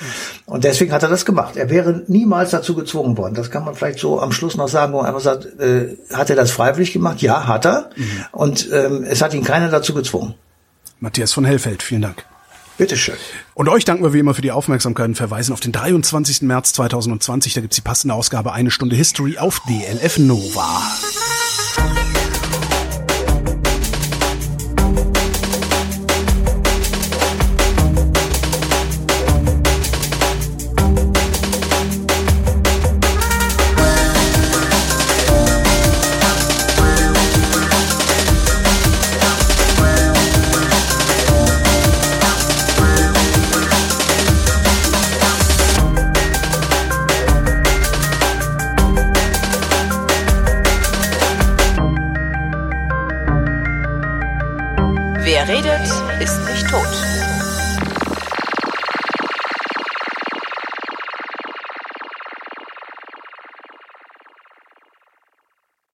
Und 0.47 0.63
deswegen 0.63 0.91
hat 0.91 1.03
er 1.03 1.09
das 1.09 1.23
gemacht. 1.25 1.57
Er 1.57 1.69
wäre 1.69 2.03
niemals 2.07 2.49
dazu 2.51 2.73
gezwungen 2.75 3.17
worden. 3.17 3.35
Das 3.35 3.51
kann 3.51 3.63
man 3.65 3.75
vielleicht 3.75 3.99
so 3.99 4.19
am 4.19 4.31
Schluss 4.31 4.57
noch 4.57 4.67
sagen, 4.67 4.93
wo 4.93 4.97
man 4.97 5.05
einfach 5.05 5.21
sagt, 5.21 5.45
äh, 5.59 5.95
hat 6.11 6.29
er 6.31 6.35
das 6.35 6.49
freiwillig 6.51 6.91
gemacht? 6.91 7.21
Ja, 7.21 7.45
hat 7.47 7.65
er. 7.65 7.89
Und 8.31 8.67
ähm, 8.73 9.03
es 9.07 9.21
hat 9.21 9.33
ihn 9.35 9.43
keiner 9.43 9.69
dazu 9.69 9.93
gezwungen. 9.93 10.33
Matthias 10.99 11.33
von 11.33 11.45
Hellfeld, 11.45 11.83
vielen 11.83 12.01
Dank. 12.01 12.25
Bitteschön. 12.81 13.13
Und 13.53 13.69
euch 13.69 13.85
danken 13.85 14.03
wir 14.03 14.11
wie 14.11 14.17
immer 14.17 14.33
für 14.33 14.41
die 14.41 14.51
Aufmerksamkeit 14.51 15.05
und 15.05 15.13
verweisen 15.13 15.53
auf 15.53 15.59
den 15.59 15.71
23. 15.71 16.41
März 16.41 16.73
2020. 16.73 17.53
Da 17.53 17.61
gibt's 17.61 17.75
die 17.75 17.83
passende 17.83 18.15
Ausgabe 18.15 18.53
Eine 18.53 18.71
Stunde 18.71 18.95
History 18.95 19.37
auf 19.37 19.61
DLF 19.69 20.17
Nova. 20.17 20.81